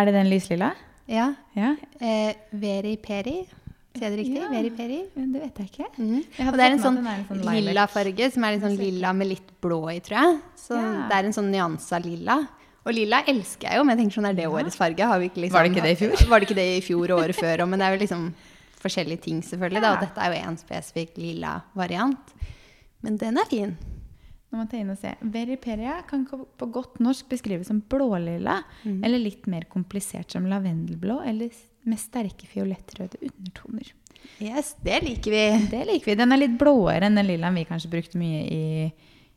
[0.00, 0.70] Er det den lyslilla?
[1.10, 1.34] Ja.
[1.58, 1.74] Ja.
[2.00, 3.42] Eh, Veri Peri.
[3.92, 4.38] Sier jeg det riktig?
[4.40, 4.48] Ja.
[4.48, 5.00] Veri Peri.
[5.12, 5.88] Det vet jeg ikke.
[5.98, 6.22] Mm.
[6.38, 8.78] Jeg Og det er en sånn, er en sånn lilla farge, som er litt sånn
[8.80, 10.40] lilla med litt blå i, tror jeg.
[10.56, 11.08] Så Ja.
[11.10, 12.38] det er en sånn nyansa av lilla.
[12.86, 15.04] Og lilla elsker jeg jo, men jeg tenker sånn, er det årets farge?
[15.06, 16.28] Har vi ikke liksom, Var det ikke det i fjor?
[16.32, 17.68] Var det ikke det i fjor og året før òg?
[17.68, 18.34] Men det er jo liksom
[18.82, 19.82] forskjellige ting, selvfølgelig.
[19.84, 19.92] Da.
[19.92, 22.32] Og dette er jo en spesifikk lilla variant.
[23.02, 23.76] Men den er fin.
[24.52, 25.10] Nå må jeg ta inn og se.
[25.32, 28.98] Veriperia kan på godt norsk beskrives som blålilla, Mm.
[29.04, 31.48] eller litt mer komplisert som lavendelblå, eller
[31.88, 33.92] med sterke fiolettrøde undertoner.
[34.38, 35.66] Yes, det liker vi.
[35.72, 36.14] Det liker vi.
[36.20, 38.92] Den er litt blåere enn den lillaen vi kanskje brukte mye i,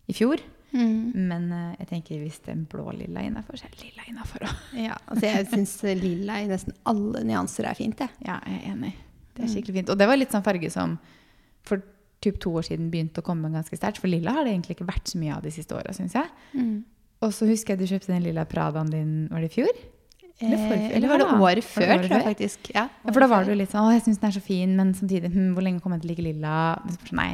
[0.08, 0.38] i fjor.
[0.76, 1.14] Mm.
[1.16, 4.44] Men uh, jeg tenker hvis den blå lilla er innafor, så er det lilla innafor
[4.44, 4.56] òg.
[4.90, 8.10] Ja, altså jeg syns lilla i nesten alle nyanser er fint, jeg.
[8.28, 8.94] Ja, jeg er enig.
[9.34, 9.48] Det Mm.
[9.48, 9.90] er skikkelig fint.
[9.90, 11.00] Og det var litt sånn farge som
[11.64, 11.82] for
[12.26, 14.02] typ to år siden begynte å komme ganske sterkt.
[14.04, 16.30] For lilla har det egentlig ikke vært så mye av de siste åra, syns jeg.
[16.58, 16.76] Mm.
[17.24, 19.76] Og så husker jeg du kjøpte den lilla Pradaen din, var det i fjor?
[20.44, 22.24] Eller for, Eh, eller var det året før, det året før?
[22.28, 22.72] faktisk.
[22.76, 24.74] Ja, Ja, for da var du litt sånn Å, jeg syns den er så fin,
[24.76, 26.56] men samtidig hm, Hvor lenge kommer jeg til å like lilla?
[26.92, 27.30] Sånn, Nei.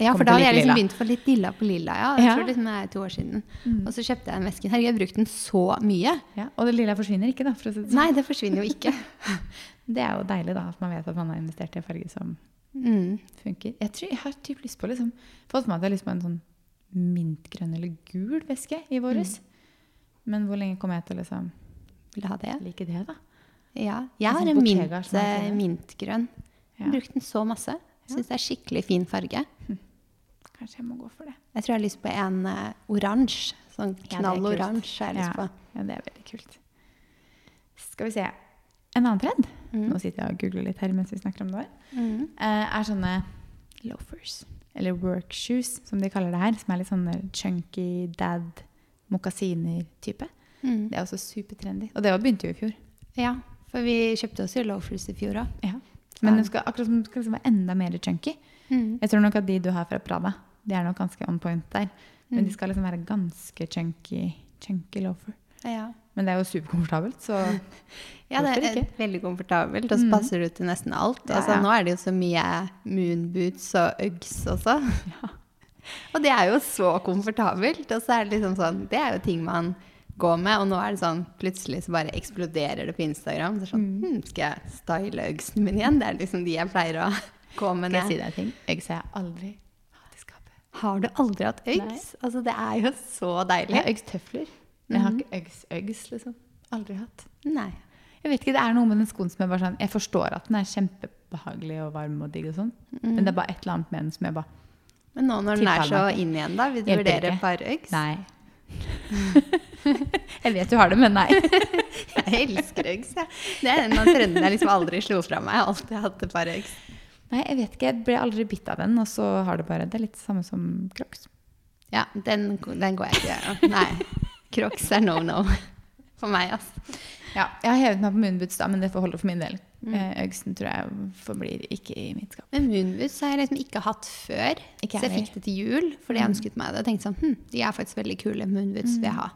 [0.00, 1.92] Ja, for da hadde jeg liksom begynt å få litt lilla på lilla.
[2.00, 2.16] Ja.
[2.16, 2.34] Jeg Ja.
[2.38, 3.42] tror liksom det er to år siden.
[3.84, 4.70] Og så kjøpte jeg den vesken.
[4.72, 6.14] Herregud, jeg har brukt den så mye.
[6.40, 7.52] Ja, og det lilla forsvinner ikke, da.
[7.52, 8.00] For å si det sånn.
[8.00, 8.94] Nei, det forsvinner jo ikke.
[9.90, 12.08] Det er jo deilig, da, at man vet at man har investert i en farge
[12.08, 12.36] som
[12.74, 13.18] Mm.
[13.42, 13.74] funker.
[13.80, 15.12] Jeg tror jeg har typ lyst på liksom
[15.50, 16.40] Fått med at jeg har lyst på en sånn
[16.94, 19.40] mintgrønn eller gul veske i våres.
[20.24, 21.50] Men hvor lenge kommer jeg til å liksom
[22.14, 22.54] Vil ha det?
[22.62, 23.14] like det, da?
[23.74, 24.08] Ja.
[24.18, 26.28] Jeg har sånn en mint, mintgrønn.
[26.78, 26.90] Har Ja.
[26.92, 27.74] brukt den så masse.
[28.08, 29.44] Syns det er skikkelig fin farge.
[30.58, 31.34] Kanskje jeg må gå for det.
[31.54, 33.54] Jeg tror jeg har lyst på en uh, oransje.
[33.76, 35.46] Sånn Ja, knall oransje har jeg lyst Ja.
[35.46, 35.50] på.
[35.74, 36.58] Ja, det er veldig kult.
[37.76, 38.30] Skal vi se.
[38.96, 39.88] En annen trend, Mm.
[39.92, 42.28] nå sitter jeg og googler litt her mens vi snakker om det, Mm.
[42.38, 43.24] eh, er sånne
[43.84, 44.44] loafers.
[44.74, 46.52] Eller work shoes, som de kaller det her.
[46.54, 48.62] Som er litt sånne chunky dad
[49.10, 50.26] mokasiner-type.
[50.64, 50.88] Mm.
[50.90, 51.90] Det er også supertrendy.
[51.94, 52.74] Og det begynte jo i fjor.
[53.16, 53.34] Ja,
[53.70, 55.48] for vi kjøpte oss jo loafers i fjor òg.
[55.64, 55.74] Ja.
[56.22, 58.34] Men det skal, akkurat som det skal liksom være enda mer chunky.
[58.70, 58.98] Mm.
[59.00, 60.34] Jeg tror nok at de du har fra Prada,
[60.66, 61.88] de er nok ganske on point der.
[62.30, 62.46] Men Mm.
[62.46, 65.32] de skal liksom være ganske chunky, chunky loafer.
[65.64, 65.92] Ja.
[66.20, 67.40] Men det er jo superkomfortabelt, så
[68.30, 70.10] Ja, det er veldig komfortabelt, og så Mm.
[70.12, 71.24] passer det til nesten alt.
[71.26, 71.62] Ja, Altså, ja.
[71.64, 72.44] Nå er det jo så mye
[72.86, 74.76] moonboots og Uggs også.
[76.14, 77.90] Og det er jo så komfortabelt.
[77.90, 79.72] Og så er det liksom sånn Det er jo ting man
[80.20, 83.58] går med, og nå er det sånn plutselig så bare eksploderer det på Instagram.
[83.64, 85.98] Så sånn hm, Skal jeg style Uggsen min igjen?
[85.98, 87.10] Det er liksom de jeg pleier å
[87.56, 87.90] gå med.
[87.90, 88.52] Skal jeg si deg ting?
[88.68, 89.50] Uggs har jeg aldri
[90.04, 90.54] hatt i skapet.
[90.84, 92.10] Har du aldri hatt Uggs?
[92.22, 93.74] Altså, det er jo så deilig.
[93.74, 94.52] Jeg har Uggs-tøfler,
[94.90, 95.18] jeg har Mhm.
[95.20, 96.34] ikke Uggs-Uggs, liksom.
[96.72, 97.24] Aldri hatt.
[97.44, 97.70] Nei.
[98.22, 100.32] Jeg vet ikke, Det er noe med den skoen som jeg bare sånn Jeg forstår
[100.36, 102.72] at den er kjempebehagelig og varm og digg og sånn,
[103.02, 104.44] men det er bare et eller annet med den som jeg bare
[105.14, 107.90] Men nå når den er så inn igjen, da, vil du vurdere et par Uggs?
[107.90, 108.18] Nei.
[110.44, 111.26] jeg vet du har det, men nei.
[112.30, 113.26] Jeg elsker Uggs, jeg.
[113.62, 115.54] Det er en av trendene jeg liksom aldri slo fra meg.
[115.56, 116.72] Jeg har alltid hatt et par Uggs.
[117.32, 117.86] Nei, jeg vet ikke.
[117.90, 120.22] Jeg ble aldri bitt av den, og så har det bare Det er litt det
[120.22, 121.26] samme som Crocs.
[121.94, 123.88] Ja, den, den går jeg ikke Nei.
[124.54, 125.44] Crocs er no no
[126.20, 126.98] for meg, altså.
[127.32, 129.54] Ja, jeg har hevet meg på moonboots, da, men det får holde for min del.
[129.80, 130.88] Øgsten Uggsen tror jeg
[131.24, 132.44] forblir ikke i mitt skap.
[132.52, 134.60] Men moonboots har jeg liksom ikke hatt før.
[134.84, 136.82] Ikke så jeg fikk det til jul fordi jeg ønsket meg det.
[136.82, 138.48] Og tenkte sånn, hm, de er faktisk veldig kule.
[138.50, 139.28] Moonboots vil jeg ha.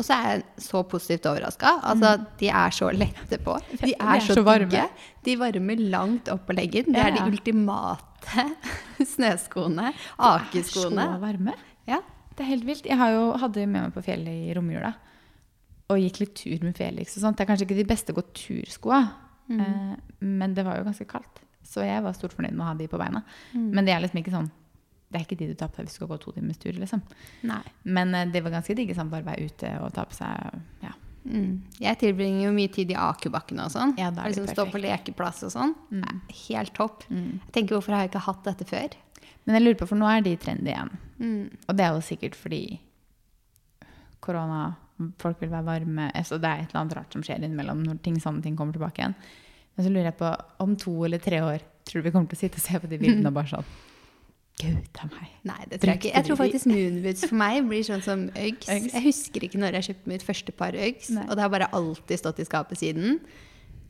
[0.00, 1.74] Og så er jeg så positivt overraska.
[1.92, 3.58] Altså, de er så lette på.
[3.68, 4.86] De De er, er så, så varme.
[5.26, 6.88] De varmer langt opp på leggen.
[6.94, 8.46] Det er de ultimate
[9.12, 9.92] snøskoene.
[11.12, 11.54] Så varme.
[11.90, 12.00] Ja.
[12.40, 12.86] Det er helt vilt.
[12.88, 14.94] Jeg har jo, hadde med meg på fjellet i romjula
[15.90, 17.18] og gikk litt tur med Felix.
[17.18, 17.36] og sånt.
[17.36, 19.00] Det er kanskje ikke de beste gå turskoa,
[19.50, 19.92] eh,
[20.24, 21.42] men det var jo ganske kaldt.
[21.66, 23.20] Så jeg var stort fornøyd med å ha de på beina.
[23.52, 24.48] Men det er liksom ikke sånn
[25.10, 26.72] det er ikke de du tar på deg hvis du skal gå to timers tur.
[26.72, 27.02] liksom.
[27.50, 27.62] Nei.
[27.82, 30.94] Men eh, det var ganske digg sånn bare være ute og ta på seg ja,
[31.20, 31.60] Mm.
[31.76, 33.90] Jeg tilbringer jo mye tid i akebakkene og sånn.
[34.00, 35.74] Ja, da er det liksom Stå på lekeplass og sånn.
[35.92, 36.22] Mm.
[36.48, 37.04] Helt topp.
[37.10, 38.96] Jeg tenker hvorfor har jeg ikke hatt dette før?
[39.46, 40.94] Men jeg lurer på, for nå er de trendy igjen.
[41.20, 41.44] Mm.
[41.66, 42.62] Og det er jo sikkert fordi
[44.24, 44.70] korona,
[45.20, 48.02] folk vil være varme altså Det er et eller annet rart som skjer innimellom når
[48.04, 49.16] ting, sånne ting kommer tilbake igjen.
[49.76, 50.32] Men så lurer jeg på,
[50.64, 52.90] om to eller tre år, tror du vi kommer til å sitte og se på
[52.90, 53.70] de bildene og bare sånn
[54.60, 55.28] Gud a meg.
[55.48, 56.10] Nei, det tror jeg ikke.
[56.12, 58.68] Jeg tror faktisk moonboots for meg blir sånn som Uggs.
[58.68, 62.20] Jeg husker ikke når jeg kjøpte mitt første par Uggs, og det har bare alltid
[62.20, 63.22] stått i skapet siden.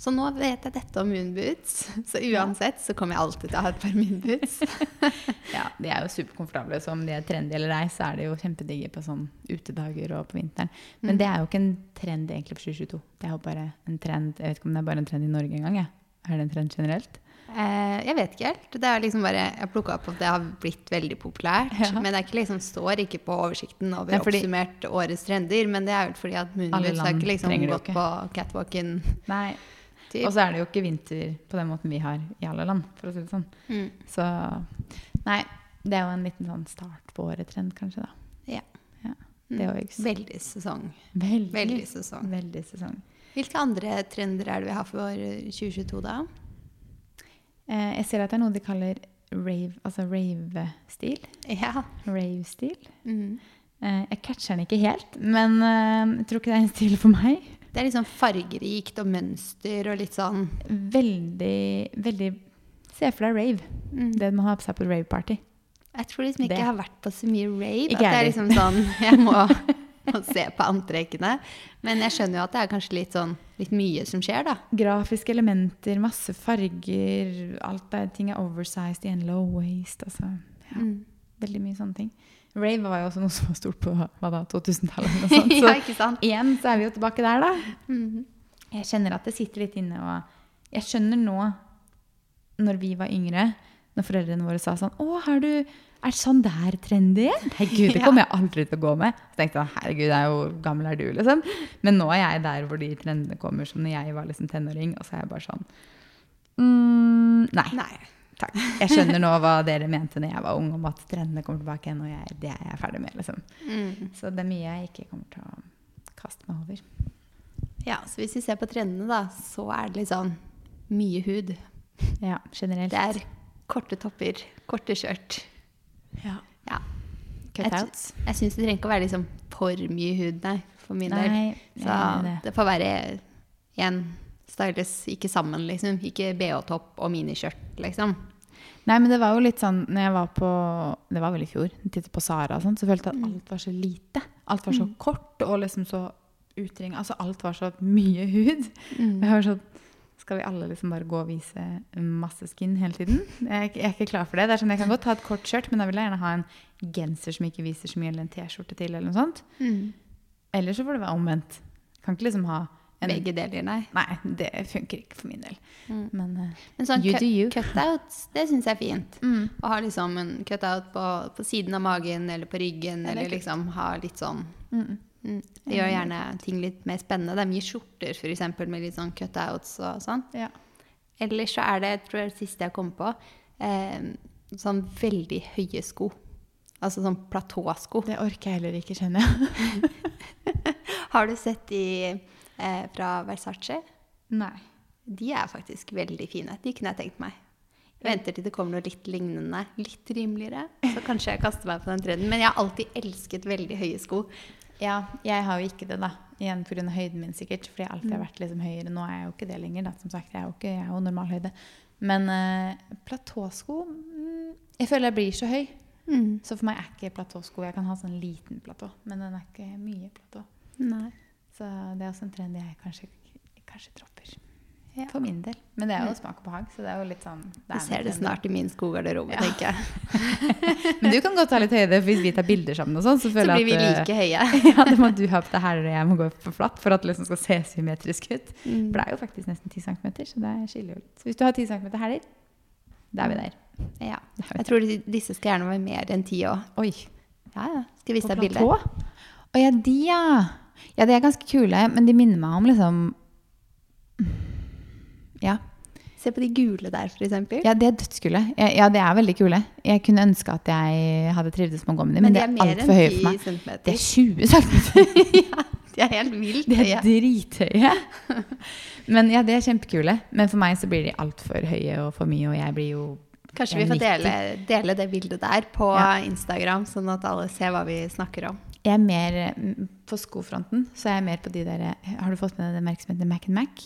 [0.01, 1.75] Så nå vet jeg dette om moonboots.
[2.11, 4.59] Så uansett så kommer jeg alltid til å ha et par moonboots.
[5.55, 8.29] Ja, De er jo superkomfortable, så om de er trendy eller ei, så er de
[8.29, 10.71] jo kjempedigge på sånn utedager og på vinteren.
[11.05, 13.01] Men det er jo ikke en trend egentlig på 2022.
[13.21, 15.27] Det er jo bare en trend Jeg vet ikke om det er bare en trend
[15.27, 15.81] i Norge engang.
[15.83, 15.91] jeg.
[16.29, 17.19] Er det en trend generelt?
[17.51, 18.77] Eh, jeg vet ikke helt.
[18.79, 21.75] Det er liksom bare, jeg plukka opp at det har blitt veldig populært.
[21.83, 21.91] Ja.
[21.99, 25.67] Men det ikke liksom, står ikke på oversikten over fordi- oppsummert årets trender.
[25.69, 28.07] Men det er jo fordi at moonboots har ikke liksom gått på
[28.39, 28.95] catwalken.
[29.29, 29.51] Nei.
[30.11, 30.25] Typ.
[30.27, 32.87] Og så er det jo ikke vinter på den måten vi har i alle land,
[32.99, 33.47] for å si det sånn.
[33.71, 33.89] Mm.
[34.11, 34.27] Så
[35.27, 35.43] Nei,
[35.85, 38.11] det er jo en liten sånn start på året-trend, kanskje, da.
[38.57, 38.65] Ja.
[39.05, 39.15] Ja,
[39.53, 40.89] det er jo Veldig sesong.
[41.13, 42.27] Veldig, Veldig sesong.
[42.33, 42.99] Veldig sesong.
[43.37, 46.17] Hvilke andre trender er det vi har for 2022, da?
[47.71, 48.99] Eh, jeg ser at det er noe de kaller
[49.31, 51.23] rave, altså rave-stil.
[51.47, 51.85] Ja.
[52.09, 52.77] Rave-stil.
[53.07, 53.39] Mm.
[53.81, 56.97] Eh, jeg catcher den ikke helt, men eh, jeg tror ikke det er en stil
[57.01, 57.47] for meg.
[57.71, 60.49] Det er litt sånn fargerikt og mønster og litt sånn
[60.91, 62.31] Veldig, veldig
[62.99, 63.69] Se for deg rave.
[63.95, 64.11] mm.
[64.19, 65.37] Det man har på seg på rave-party.
[65.97, 66.59] Jeg tror liksom ikke Det.
[66.59, 67.87] jeg har vært på så mye rave.
[67.91, 69.37] Ikke at det er liksom sånn Jeg må,
[70.13, 71.33] må se på antrekkene.
[71.87, 74.57] Men jeg skjønner jo at det er kanskje litt sånn litt mye som skjer, da.
[74.77, 77.59] Grafiske elementer, masse farger.
[77.67, 80.05] Alt er, ting er oversized i en low waste.
[80.09, 80.31] Altså,
[80.71, 81.05] ja, Mm.
[81.41, 82.11] veldig mye sånne ting.
[82.59, 85.11] Rave var jo også noe som var stort på 2000-tallet.
[85.31, 86.23] eller ja, ikke sant?
[86.27, 87.51] igjen så er vi jo tilbake der, da.
[87.91, 88.25] Mm.
[88.75, 90.01] Jeg kjenner at det sitter litt inne.
[90.01, 91.37] Og jeg skjønner nå,
[92.61, 93.53] når vi var yngre,
[93.95, 95.51] når foreldrene våre sa sånn Å, har du
[96.01, 97.29] er sånn der trendy?
[97.59, 99.19] Herregud, det kommer jeg aldri til å gå med.
[99.33, 101.43] Så tenkte jeg herregud, er jo gammel er du, liksom.
[101.87, 104.95] Men nå er jeg der hvor de trendene kommer, som når jeg var liksom tenåring.
[104.97, 105.69] Og så er jeg bare sånn
[106.61, 107.69] mm, Nei.
[107.79, 107.93] Nei.
[108.41, 108.57] Takk.
[108.81, 111.91] Jeg skjønner nå hva dere mente når jeg var ung, om at trendene kommer tilbake
[111.91, 113.17] igjen, og jeg, det er jeg ferdig med.
[113.21, 113.41] liksom.
[113.67, 114.13] Mm.
[114.17, 116.85] Så det er mye jeg ikke kommer til å kaste meg over.
[117.87, 119.23] Ja, så hvis vi ser på trendene, da,
[119.53, 120.35] så er det litt sånn
[120.93, 121.53] mye hud.
[122.25, 122.93] Ja, generelt.
[122.93, 123.21] Det er
[123.71, 125.43] korte topper, korte skjørt.
[126.25, 126.41] ja.
[126.71, 126.81] Ja.
[127.57, 128.11] Cutouts.
[128.27, 129.25] Jeg syns det trenger ikke å være liksom
[129.61, 131.35] for mye hud, nei, for min del.
[131.83, 132.35] Så jeg det.
[132.47, 132.91] det får være
[133.81, 133.99] én
[134.51, 135.99] styles, ikke sammen, liksom.
[136.07, 138.15] Ikke bh-topp og miniskjørt, liksom.
[138.89, 140.51] Nei, men det var jo litt sånn når jeg var på
[141.13, 141.73] Det var vel i fjor.
[141.87, 144.23] Tittet på Sara og sånn, så følte jeg at alt var så lite.
[144.51, 146.07] Alt var så kort og liksom så
[146.59, 146.97] utring.
[146.99, 148.71] Altså alt var så mye hud.
[148.99, 149.21] Mm.
[149.23, 149.67] jeg var sånn
[150.21, 151.63] Skal vi alle liksom bare gå og vise
[151.97, 153.23] masse skin hele tiden?
[153.41, 154.49] Jeg jeg er ikke klar for det.
[154.49, 156.21] Det er sånn, Jeg kan godt ha et kort skjørt, men da vil jeg gjerne
[156.21, 156.45] ha en
[156.81, 159.43] genser som ikke viser så mye, eller en T-skjorte til, eller noe sånt.
[159.59, 159.93] Mm.
[160.55, 161.61] Eller så får det være omvendt.
[162.05, 162.67] Kan ikke liksom ha
[163.01, 163.79] en Begge deler, nei.
[163.97, 165.55] Nei, det funker ikke for min del.
[165.89, 166.03] Mm.
[166.13, 167.51] Men uh, Men sånn You do you.
[167.55, 169.21] cutouts, det syns jeg er fint.
[169.25, 169.47] mm.
[169.65, 171.05] Å ha liksom en cutout på,
[171.37, 173.39] på siden av magen eller på ryggen, er eller kult.
[173.39, 174.99] liksom ha litt sånn Mm.
[175.25, 175.41] mm.
[175.67, 177.35] Det gjør gjerne ting litt mer spennende.
[177.35, 180.23] Det er mye skjorter for eksempel, med litt sånn cutouts og sånn.
[180.39, 180.47] Ja.
[181.21, 183.11] Ellers så er det, jeg tror det er det siste jeg kom på,
[183.61, 184.13] eh,
[184.57, 186.13] sånn veldig høye sko.
[186.81, 188.05] Altså sånn platåsko.
[188.07, 189.91] Det orker jeg heller ikke, kjenner jeg.
[191.13, 191.83] Har du sett de
[192.61, 193.81] eh, fra Versace?
[194.37, 194.55] Nei.
[195.11, 196.55] De er faktisk veldig fine.
[196.63, 197.33] De kunne jeg tenkt meg.
[198.01, 200.63] Jeg venter til det kommer noe litt lignende, litt rimeligere.
[200.95, 202.31] Så kanskje jeg kaster meg på den trenden.
[202.33, 204.23] Men jeg har alltid elsket veldig høye sko.
[204.81, 206.13] Ja, jeg har jo ikke det, da.
[206.41, 206.87] Igjen pga.
[206.95, 207.67] høyden min, sikkert.
[207.69, 208.27] Fordi jeg alltid har Mm.
[208.27, 208.89] vært liksom høyere.
[208.95, 209.93] Nå er jeg jo ikke det lenger, da.
[210.01, 211.51] Som sagt, jeg er jo, ikke, jeg er jo normal høyde.
[212.01, 215.67] Men uh, platåsko mm, Jeg føler jeg blir så høy.
[216.09, 216.41] Mm.
[216.43, 219.45] Så for meg er ikke platåsko Jeg kan ha sånn liten platå, men den er
[219.53, 220.47] ikke mye platå.
[220.79, 221.11] Nei.
[221.61, 221.67] Så
[221.99, 223.09] det er også en trend jeg kanskje,
[223.69, 224.31] kanskje dropper.
[224.97, 225.05] Ja.
[225.13, 225.55] For min del.
[225.79, 227.83] Men det er jo smak og behag, så det er jo litt sånn Du er
[227.85, 229.45] ser det snart i min skoggarderobe, Ja.
[229.45, 229.77] tenker jeg.
[231.03, 233.21] Men du kan godt ta litt høyde, for hvis vi tar bilder sammen og sånn,
[233.23, 234.41] så Så blir vi like høye.
[234.73, 236.97] ja, det må du ha på deg hæler, og jeg må gå for flatt for
[236.97, 238.51] at det liksom skal se symmetrisk ut.
[238.65, 238.89] Mm.
[238.91, 241.13] For det er jo faktisk nesten 10 cm, så det skiller jo litt.
[241.23, 242.27] Så hvis du har 10 cm hæler,
[243.15, 243.55] da er vi der.
[244.11, 244.19] Ja.
[244.43, 246.67] Er vi Jeg tror disse skal gjerne være mer enn ti òg.
[246.83, 246.91] Oi.
[247.55, 247.85] Ja, ja.
[248.03, 248.59] Skal vise deg bildet?
[248.59, 249.07] platå?
[249.55, 250.23] Å ja, de, ja.
[250.99, 253.03] Ja, de er ganske kule, men de minner meg om liksom
[255.43, 255.57] Ja.
[256.21, 257.63] Se på de gule der, eksempel.
[257.65, 258.43] Ja, de er dødskule.
[258.59, 259.63] Ja, ja, de er veldig kule.
[259.89, 262.61] Jeg kunne ønske at jeg hadde trivdes med å gå med dem, men, men de
[262.61, 263.39] er er altfor høye for meg.
[263.41, 263.85] 10 centimeter.
[263.87, 264.75] Det er 20 cm.
[265.49, 265.65] ja,
[265.95, 267.01] de er helt vilt De er høye.
[267.07, 267.95] drithøye.
[269.17, 270.19] Men ja, de er kjempekule.
[270.37, 273.07] Men for meg så blir de altfor høye og for mye, og jeg blir jo
[273.57, 274.33] Kanskje vi får dele,
[274.69, 276.21] dele det bildet der på Ja.
[276.23, 278.61] Instagram, sånn at alle ser hva vi snakker om.
[278.85, 281.83] Jeg er mer mm, På skofronten så er jeg mer på de der
[282.17, 283.83] Har du fått med deg den merksomheten Mac and Mac?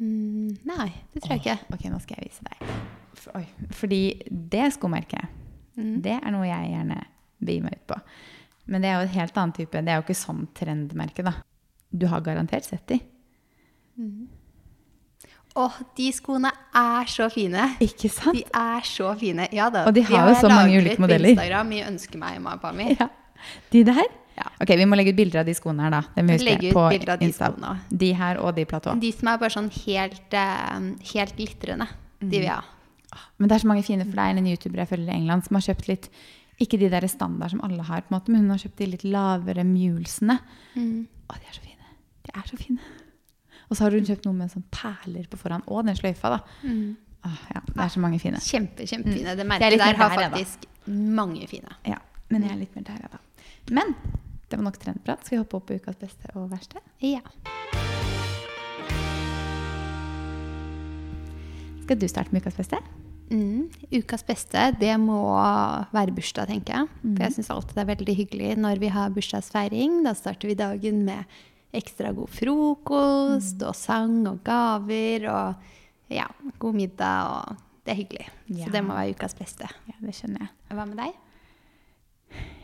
[0.00, 1.58] Mm, nei, det tror jeg ikke.
[1.74, 2.72] Ok, nå skal jeg vise deg.
[3.18, 5.34] For, oi, fordi det skomerket,
[5.78, 6.00] Mm.
[6.02, 6.96] det er noe jeg gjerne
[7.38, 7.96] begir meg ut på.
[8.66, 9.82] Men det er jo et helt annet type.
[9.86, 11.32] Det er jo ikke sånn trendmerke, da.
[11.94, 12.98] Du har garantert sett de.
[15.58, 17.64] Åh, de skoene er så fine.
[17.82, 18.36] Ikke sant?
[18.38, 19.46] De er så fine.
[19.54, 19.86] Ja da.
[19.88, 21.32] Og de har jo så mange ulike lagret ulike på modeller.
[21.34, 22.88] Instagram i Ønske meg, Mapami.
[22.98, 23.08] Ja.
[23.72, 24.08] De der?
[24.38, 24.46] Ja.
[24.62, 26.00] Ok, vi må legge ut bilder av de skoene her, da.
[26.14, 27.50] Det må vi huske Legge ut på bilder av de Insta.
[27.50, 27.72] skoene.
[28.04, 28.94] De her og de platå.
[29.02, 31.88] De som er bare sånn helt, eh, helt glitrende,
[32.20, 32.64] de vil jeg ha.
[33.38, 35.46] Men det er så mange fine, for det er en YouTuber jeg følger i England
[35.46, 36.10] som har kjøpt litt
[36.60, 38.86] Ikke de der standard som alle har, på en måte, men hun har kjøpt de
[38.86, 40.40] litt lavere mulesene.
[40.74, 41.86] Å, de er så fine.
[42.26, 42.78] De er så fine.
[43.70, 45.62] Og så har hun kjøpt noe med sånn perler på foran.
[45.68, 46.40] Og den sløyfa, da.
[46.64, 48.40] Åh, ja, det er så mange fine.
[48.42, 49.36] Kjempe, kjempefine.
[49.38, 51.78] Det Jeg er merket der har faktisk mange fine.
[51.86, 51.98] Ja,
[52.28, 53.22] men jeg er litt mer der, ja da.
[53.70, 53.94] Men
[54.48, 55.24] det var nok trendprat.
[55.24, 56.80] Skal vi hoppe opp på ukas beste og verste?
[57.04, 57.20] Ja.
[61.84, 62.80] Skal du starte med ukas beste?
[63.28, 63.68] Mm.
[63.92, 65.20] Ukas beste, det må
[65.92, 66.88] være bursdag, tenker jeg.
[67.04, 70.02] For jeg syns alltid det er veldig hyggelig når vi har bursdagsfeiring.
[70.06, 71.38] Da starter vi dagen med
[71.76, 76.24] ekstra god frokost og sang og gaver og ja,
[76.56, 78.24] god middag og Det er hyggelig.
[78.52, 78.66] Ja.
[78.66, 79.64] Så det må være ukas beste.
[79.88, 80.50] Ja, det skjønner jeg.
[80.76, 81.14] Hva med deg?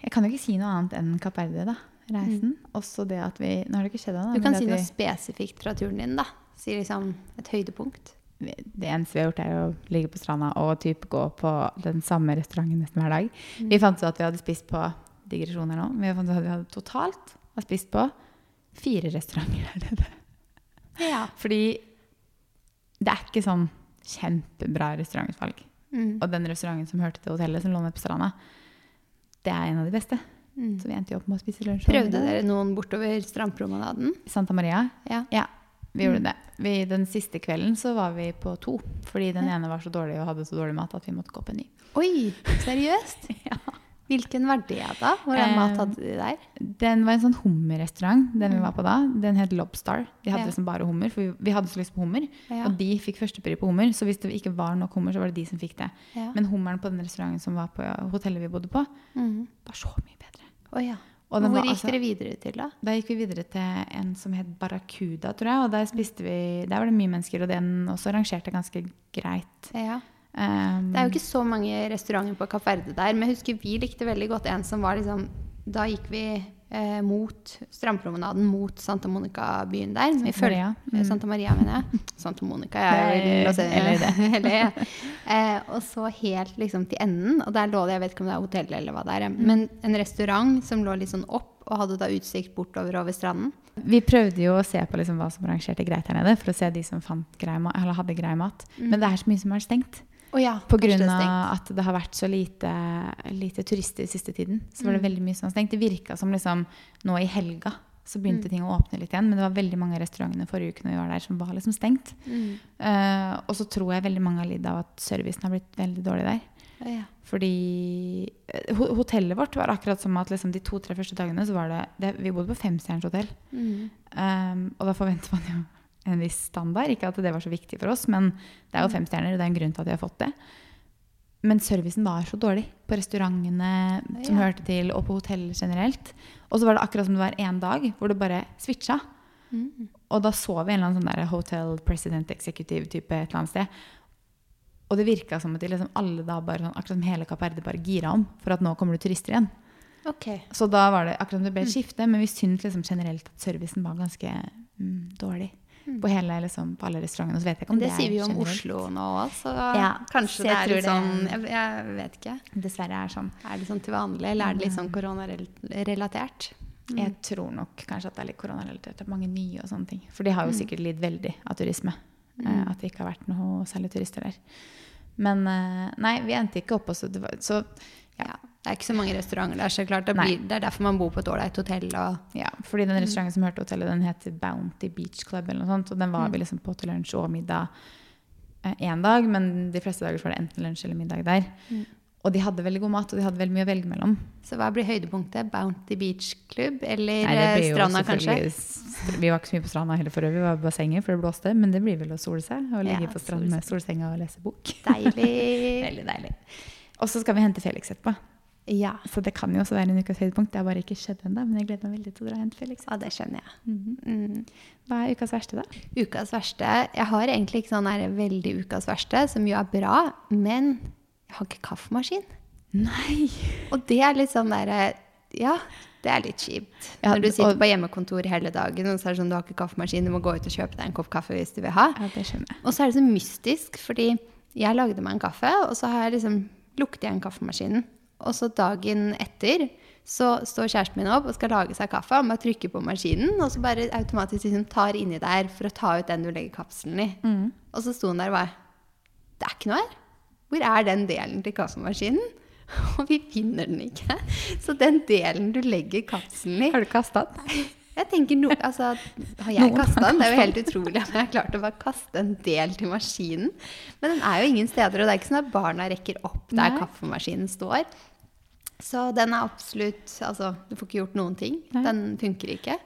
[0.03, 1.77] Jeg kan jo ikke si noe annet enn Kapp Verde, da.
[2.13, 2.57] Reisen.
[2.77, 4.35] Også det at vi Nå har det ikke skjedd ennå.
[4.37, 6.27] Du kan si noe vi- spesifikt fra turen din, da.
[6.57, 8.13] Si liksom et høydepunkt.
[8.45, 12.03] det eneste vi har gjort, er å ligge på stranda og typ gå på den
[12.03, 13.31] samme restauranten nesten hver dag.
[13.59, 14.83] Vi fant ut at vi hadde spist på
[15.31, 15.87] digresjoner nå.
[16.01, 18.05] Vi fant ut at vi hadde totalt har spist på
[18.75, 20.07] fire restauranter her nede.
[21.01, 21.27] Ja.
[21.41, 21.79] Fordi
[23.01, 23.69] det er ikke sånn
[24.05, 25.63] kjempebra restaurantutvalg.
[25.95, 26.19] Mm.
[26.21, 28.33] Og den restauranten som hørte til hotellet, som lå nede på stranda,
[29.45, 30.19] det er en av de beste.
[30.57, 30.79] Mm.
[30.81, 31.89] Så vi endte jo opp med å spise lunsj.
[31.91, 34.15] Prøvde dere noen bortover strandpromenaden?
[34.31, 34.85] Santa Maria?
[35.11, 35.25] Ja.
[35.35, 35.47] Ja,
[35.93, 36.35] vi gjorde det.
[36.63, 38.79] Vi, den siste kvelden så var vi på to.
[39.11, 41.43] Fordi den ene var så dårlig og hadde så dårlig mat at vi måtte gå
[41.43, 41.67] opp en ny.
[42.01, 42.31] Oi,
[42.67, 43.31] seriøst?
[43.51, 43.59] Ja.
[44.07, 45.15] Hvilken var det, da?
[45.25, 46.37] Hvordan mat hadde de der?
[46.81, 48.99] Den var en sånn hummerrestaurant, den vi var på da.
[49.23, 50.05] Den het Lobstar.
[50.23, 50.51] De hadde Ja.
[50.51, 52.29] liksom bare hummer, for vi, hadde så lyst på hummer.
[52.51, 52.67] Ja.
[52.67, 55.33] Og de fikk førstepri på hummer, så hvis det ikke var nok hummer, så var
[55.33, 55.91] det de som fikk det.
[56.15, 56.33] Ja.
[56.35, 58.85] Men hummeren på den restauranten som var på hotellet vi bodde på,
[59.17, 59.49] mm.
[59.65, 60.45] var så mye bedre.
[60.73, 60.97] Oh, ja.
[61.33, 62.71] Og Hvor var gikk altså- dere videre til, da?
[62.85, 65.65] Da gikk vi videre til en som het Barracuda, tror jeg.
[65.65, 69.73] Og der spiste vi Der var det mye mennesker, og den også rangerte ganske greit.
[69.75, 70.01] Ja.
[70.37, 73.61] Um, Det er jo ikke så mange restauranter på Kapp Verde der, men jeg husker
[73.63, 75.29] vi likte veldig godt en som var liksom
[75.67, 76.25] Da gikk vi
[76.75, 80.13] eh, mot strandpromenaden mot Santa Monica-byen der.
[80.19, 80.75] Santa Maria.
[80.93, 81.05] Eh, Mm.
[81.07, 82.01] Santa Maria, mener jeg.
[82.25, 84.71] Santa Monica, jeg er LA, ja.
[85.27, 88.29] eh, og så helt liksom til enden, og der lå det, jeg vet ikke om
[88.29, 89.39] det er hotell eller hva det er, Mm.
[89.47, 93.53] men en restaurant som lå litt sånn opp og hadde da utsikt bortover over stranden.
[93.81, 96.55] Vi prøvde jo å se på liksom hva som rangerte greit her nede, for å
[96.55, 98.67] se de som fant grei mat, eller hadde grei mat.
[98.79, 100.03] Men det er så mye som er stengt.
[100.35, 100.83] Å ja, På Mm.
[100.99, 102.71] grunn av at det har vært så lite,
[103.31, 104.61] lite turister i siste tiden.
[104.75, 105.09] Så var det Mm.
[105.11, 105.71] veldig mye som var stengt.
[105.71, 106.67] Det virka som liksom
[107.05, 107.73] nå i helga
[108.05, 108.23] så Mm.
[108.23, 109.29] begynte ting å åpne litt igjen.
[109.31, 111.55] Men det var veldig mange av restaurantene forrige uke når vi var der som var
[111.55, 112.15] liksom stengt.
[112.27, 112.59] Mm.
[112.81, 116.03] Uh, og så tror jeg veldig mange har lidd av at servicen har blitt veldig
[116.03, 116.41] dårlig der.
[116.85, 117.03] Ja.
[117.25, 121.55] Fordi eh, ho- hotellet vårt var akkurat som at liksom de to-tre første dagene så
[121.55, 123.29] var det, det Vi bodde på femstjerners hotell.
[123.55, 123.91] Mm.
[124.17, 125.65] Um, og da forventer man jo
[126.07, 126.91] en viss standard.
[126.93, 128.31] Ikke at det var så viktig for oss, men
[128.71, 130.19] det er jo fem stjerner, og det er en grunn til at vi har fått
[130.25, 130.33] det.
[131.45, 134.47] Men servicen var så dårlig på restaurantene som Ja.
[134.47, 136.15] hørte til, og på hotell generelt.
[136.51, 139.01] Og så var det akkurat som det var én dag hvor det bare switcha.
[139.53, 139.89] Mm.
[140.11, 143.51] Og da så vi en eller annen sånn der Hotel President Executive-type et eller annet
[143.51, 143.67] sted.
[144.91, 147.63] Og det virka som at liksom alle da bare sånn, akkurat som hele Kapp Verde
[147.65, 149.51] bare gira om for at nå kommer det turister igjen.
[150.07, 150.43] Okay.
[150.53, 151.55] Så da var det akkurat som det Mm.
[151.55, 155.51] ble et skifte, men vi syntes liksom generelt at servicen var ganske mm, dårlig.
[156.01, 157.41] På, hele, liksom, på alle restaurantene.
[157.41, 157.81] Så vet jeg ikke om Mm.
[157.85, 158.49] Det det, sier vi jo om generelt.
[158.57, 162.35] Oslo nå òg, så Ja, kanskje så det er litt sånn jeg, jeg vet ikke.
[162.67, 163.31] Dessverre er sånn.
[163.45, 166.53] Er det sånn til vanlig, eller er det litt sånn koronarelatert?
[166.95, 169.01] Jeg tror nok kanskje at det er litt koronarelatert.
[169.01, 170.03] At mange nye og sånne ting.
[170.13, 170.59] For de har jo Mm.
[170.59, 171.95] sikkert lidd veldig av turisme.
[172.39, 172.69] Mm.
[172.71, 174.35] At det ikke har vært noe særlig turister der.
[175.17, 177.11] Men eh, nei, vi endte ikke opp også.
[177.11, 177.65] Det var, så
[178.21, 178.37] Ja.
[178.65, 180.97] Det er ikke så mange restauranter der, så klart det, blir, det er derfor man
[180.97, 181.91] bor på et ålreit hotell.
[182.01, 185.69] Og, ja, fordi den restauranten som hørte hotellet, den heter Bounty Beach Club eller noe
[185.69, 185.93] sånt.
[185.93, 187.69] Og den var vi liksom på til lunsj og middag
[188.81, 191.45] én dag, men de fleste dager så var det enten lunsj eller middag der.
[192.25, 194.15] Og de hadde veldig god mat, og de hadde veldig mye å velge mellom.
[194.49, 195.51] Så hva blir høydepunktet?
[195.53, 198.39] Bounty Beach Club eller Nei, eh, stranda, kanskje?
[199.21, 201.13] Vi var ikke så mye på stranda heller for øvrig, vi var på bassenget, for
[201.13, 201.53] det blåste.
[201.53, 204.23] Men det blir vel å sole seg og ligge Ja, på stranden med solsenga og
[204.23, 204.73] lese bok.
[204.87, 205.29] Deilig.
[205.91, 206.33] Veldig deilig.
[207.05, 208.15] Og så skal vi hente Felix etterpå.
[208.73, 208.95] Ja.
[209.13, 210.49] Så det kan jo også være en ukas høydepunkt.
[210.55, 212.45] Det har bare ikke skjedd ennå, men jeg gleder meg veldig til å dra og
[212.47, 212.87] hente Felix.
[212.89, 213.57] ja, det skjønner jeg.
[213.69, 213.97] Mhm.
[214.09, 214.47] Mm.
[214.89, 215.65] Hva er ukas verste, da?
[216.01, 219.99] Ukas verste Jeg har egentlig ikke sånn der veldig ukas verste, som jo er bra,
[220.31, 220.79] men
[221.29, 222.25] jeg har ikke kaffemaskin.
[222.73, 223.29] Nei!
[223.71, 224.95] Og det er litt sånn derre
[225.37, 225.59] Ja,
[226.03, 226.89] det er litt kjipt.
[227.03, 229.35] Ja, Når du sitter og- på hjemmekontor hele dagen, og så er det sånn du
[229.35, 231.61] har ikke kaffemaskin, du må gå ut og kjøpe deg en kopp kaffe hvis du
[231.61, 231.93] vil ha.
[231.99, 232.57] Ja, det skjønner jeg.
[232.65, 234.19] Og så er det så mystisk, fordi
[234.55, 236.49] jeg lagde meg en kaffe, og så har jeg liksom
[236.81, 237.85] lukter jeg inn kaffemaskinen.
[238.25, 239.67] Og så dagen etter
[240.05, 242.17] så står kjæresten min opp og skal lage seg kaffe.
[242.19, 245.75] Han bare trykker på maskinen, og så bare automatisk liksom tar inni der for å
[245.75, 247.11] ta ut den du legger kapselen i.
[247.25, 247.47] Mm.
[247.73, 248.53] Og så sto han der og bare
[249.41, 249.95] Det er ikke noe her.
[250.53, 252.27] Hvor er den delen til kaffemaskinen?
[252.99, 254.17] Og vi finner den ikke.
[254.63, 257.65] Så den delen du legger kapselen i Har du kasta den?
[257.95, 258.95] jeg tenker no, altså,
[259.47, 260.19] Har jeg kasta den?
[260.21, 262.91] Det er jo helt utrolig at jeg har klart å bare kaste en del til
[262.91, 263.53] maskinen.
[264.03, 266.43] Men den er jo ingen steder, og det er ikke sånn at barna rekker opp
[266.51, 266.81] der Nei.
[266.83, 267.87] kaffemaskinen står.
[268.83, 271.61] Så den er absolutt Altså, du får ikke gjort noen ting.
[271.77, 271.85] Nei.
[271.87, 272.79] Den funker ikke.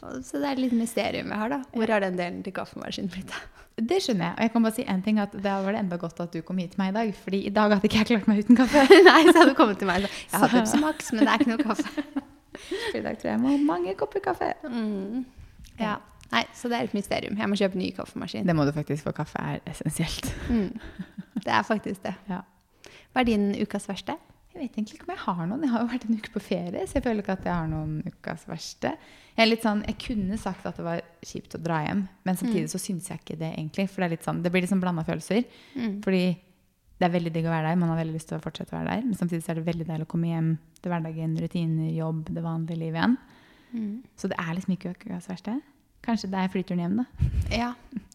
[0.00, 1.60] Så det er litt mysterium jeg har, da.
[1.76, 3.48] Hvor har den delen til kaffemaskinen blitt av?
[3.80, 4.34] Det skjønner jeg.
[4.36, 6.40] Og jeg kan bare si en ting, at da var det enda godt at du
[6.44, 7.12] kom hit til meg i dag.
[7.24, 8.82] Fordi i dag hadde ikke jeg klart meg uten kaffe.
[9.08, 11.32] Nei, så hadde du kommet til meg og sagt Jeg har Pepsi Max, men det
[11.32, 12.24] er ikke noe kaffe.
[12.68, 14.52] For i dag tror jeg jeg må ha mange kopper kaffe.
[14.68, 15.26] Mm.
[15.80, 15.98] Ja.
[16.30, 17.38] Nei, så det er et mysterium.
[17.40, 18.46] Jeg må kjøpe ny kaffemaskin.
[18.46, 20.30] Det må du faktisk, for kaffe er essensielt.
[20.50, 20.74] Mm.
[21.40, 22.14] Det er faktisk det.
[22.30, 22.44] Ja.
[23.10, 24.14] Hva er din ukas verste?
[24.50, 25.62] Jeg vet egentlig ikke om jeg har noen.
[25.62, 27.68] Jeg har jo vært en uke på ferie, så jeg føler ikke at jeg har
[27.70, 28.92] noen ukas verste.
[29.36, 32.38] Jeg, er litt sånn, jeg kunne sagt at det var kjipt å dra hjem, men
[32.38, 33.86] samtidig så syns jeg ikke det egentlig.
[33.90, 35.46] For det, er litt sånn, det blir litt sånn blanda følelser.
[35.78, 35.94] Mm.
[36.06, 36.24] Fordi
[37.00, 38.76] det er veldig digg å være der, man har veldig lyst til å fortsette å
[38.76, 39.04] være der.
[39.08, 40.50] Men samtidig så er det veldig deilig å komme hjem
[40.84, 43.14] til hverdagen, rutiner, jobb, det vanlige livet igjen.
[43.70, 43.94] Mm.
[44.20, 45.54] Så det er liksom ikke ukas verste.
[46.04, 47.30] Kanskje det er flyturen hjem, da.
[47.62, 47.70] Ja.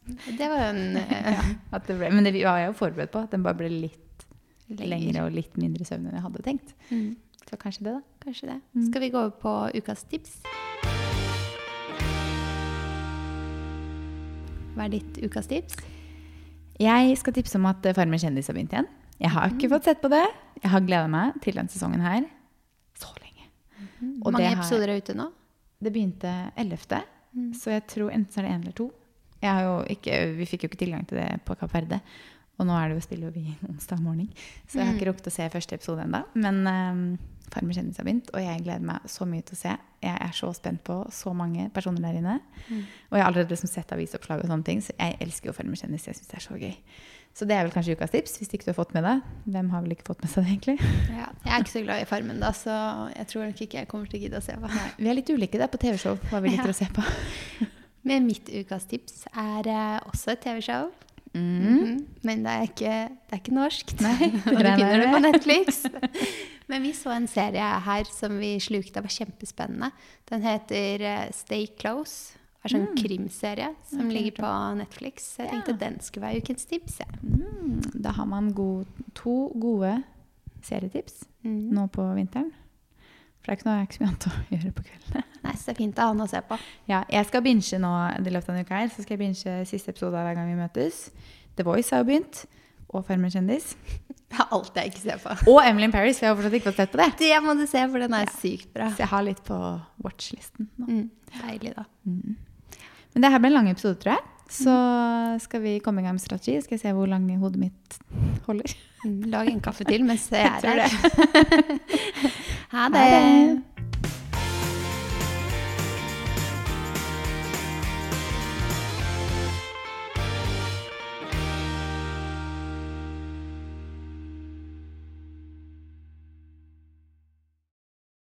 [0.06, 1.00] Det var en
[1.34, 1.40] ja,
[1.74, 3.26] At det ble, men det var jeg jo forberedt på.
[3.26, 4.28] At den bare ble litt
[4.70, 4.92] lenger.
[4.94, 6.78] lengre og litt mindre søvn enn jeg hadde tenkt.
[6.92, 7.16] Mm.
[7.42, 8.22] Så kanskje det, da.
[8.22, 8.60] Kanskje det.
[8.78, 8.86] Mm.
[8.92, 10.38] Skal vi gå over på ukas tips?
[14.76, 15.82] Hva er ditt ukas tips?
[16.80, 18.88] Jeg skal tipse om at eh, Farmen kjendis har begynt igjen.
[19.22, 20.24] Jeg har ikke fått sett på det.
[20.62, 22.26] Jeg har gleda meg til den sesongen her
[23.00, 23.48] så lenge.
[24.22, 25.30] Hvor Mange det episoder er ute nå?
[25.84, 27.04] Det begynte 11.,
[27.36, 27.50] Mm.
[27.52, 28.86] så jeg tror enten så er det én eller to.
[29.44, 31.98] Jeg har jo ikke, vi fikk jo ikke tilgang til det på Kapp Verde.
[32.58, 34.30] Og nå er det jo spiller vi onsdag morgen,
[34.72, 35.00] så jeg har Mm.
[35.02, 36.22] ikke rukket å se første episode ennå.
[36.40, 37.18] Men um,
[37.54, 39.74] Farmen kjendis har begynt, og jeg gleder meg så mye til å se.
[40.06, 42.40] Jeg er så spent på så mange personer der inne.
[42.70, 42.82] Mm.
[43.12, 45.78] Og jeg har allerede liksom sett avisoppslag og sånne ting, så jeg elsker jo Farmen
[45.80, 46.08] kjendis.
[46.10, 46.74] Jeg syns det er så gøy.
[47.36, 49.16] Så det er vel kanskje ukas tips, hvis ikke du har fått med det.
[49.52, 50.76] Hvem har vel ikke fått med seg det, egentlig?
[51.12, 51.26] Ja.
[51.44, 52.76] Jeg er ikke så glad i Farmen, da, så
[53.12, 54.70] jeg tror nok ikke jeg kommer til å gidde å se på.
[55.02, 56.76] Vi er litt ulike der på TV-show, hva vi liker Ja.
[56.76, 57.04] å se på.
[58.08, 60.94] Men mitt ukas tips er eh, også et TV-show.
[61.36, 61.44] Mm.
[61.44, 61.96] Mhm.
[62.24, 62.92] Men det er ikke,
[63.28, 63.92] det er ikke norsk.
[64.00, 65.26] Nei, du finner det på med.
[65.28, 65.82] Netflix.
[66.68, 68.94] Men vi så en serie her som vi slukte.
[69.00, 69.92] Det var kjempespennende.
[70.32, 72.40] Den heter eh, Stay Close.
[72.66, 75.28] Det er en sånn krimserie som ligger på Netflix.
[75.38, 75.78] Jeg tenkte Ja.
[75.84, 76.96] den skulle være ukens tips.
[77.04, 77.06] Ja.
[77.22, 80.04] Mm, da har man god, to gode
[80.66, 81.70] serietips Mm.
[81.78, 82.50] nå på vinteren.
[83.44, 85.24] For det er ikke, noe, ikke så mye annet å gjøre på kveldene.
[85.46, 86.58] Nei, så det er fint å ha noe å se på.
[86.90, 88.88] Ja, jeg skal binche nå i løpet av her.
[88.90, 91.12] Så skal jeg binche siste episode hver gang vi møtes.
[91.56, 92.48] The Voice har jo begynt.
[92.96, 93.74] Og Farmen kjendis.
[94.10, 95.36] Det er alt jeg ikke ser på.
[95.52, 97.10] Og Emily in Paris, for jeg har fortsatt ikke fått sett på det.
[97.22, 98.90] Det må du se, for den er sykt bra.
[98.92, 99.60] Så jeg har litt på
[100.04, 100.88] watchlisten nå.
[100.90, 101.04] Mm.
[101.36, 101.86] Deilig, da.
[102.06, 104.32] Men det her ble en lang episode, tror jeg.
[104.56, 104.74] Så
[105.42, 106.60] skal vi komme i gang med strategi.
[106.62, 107.98] Skal jeg se hvor lang hodet mitt
[108.46, 108.76] holder.
[109.06, 109.22] Mm.
[109.34, 110.84] Lag en kaffe til mens jeg er her.
[112.74, 113.08] ha Ha det.
[113.14, 113.75] det.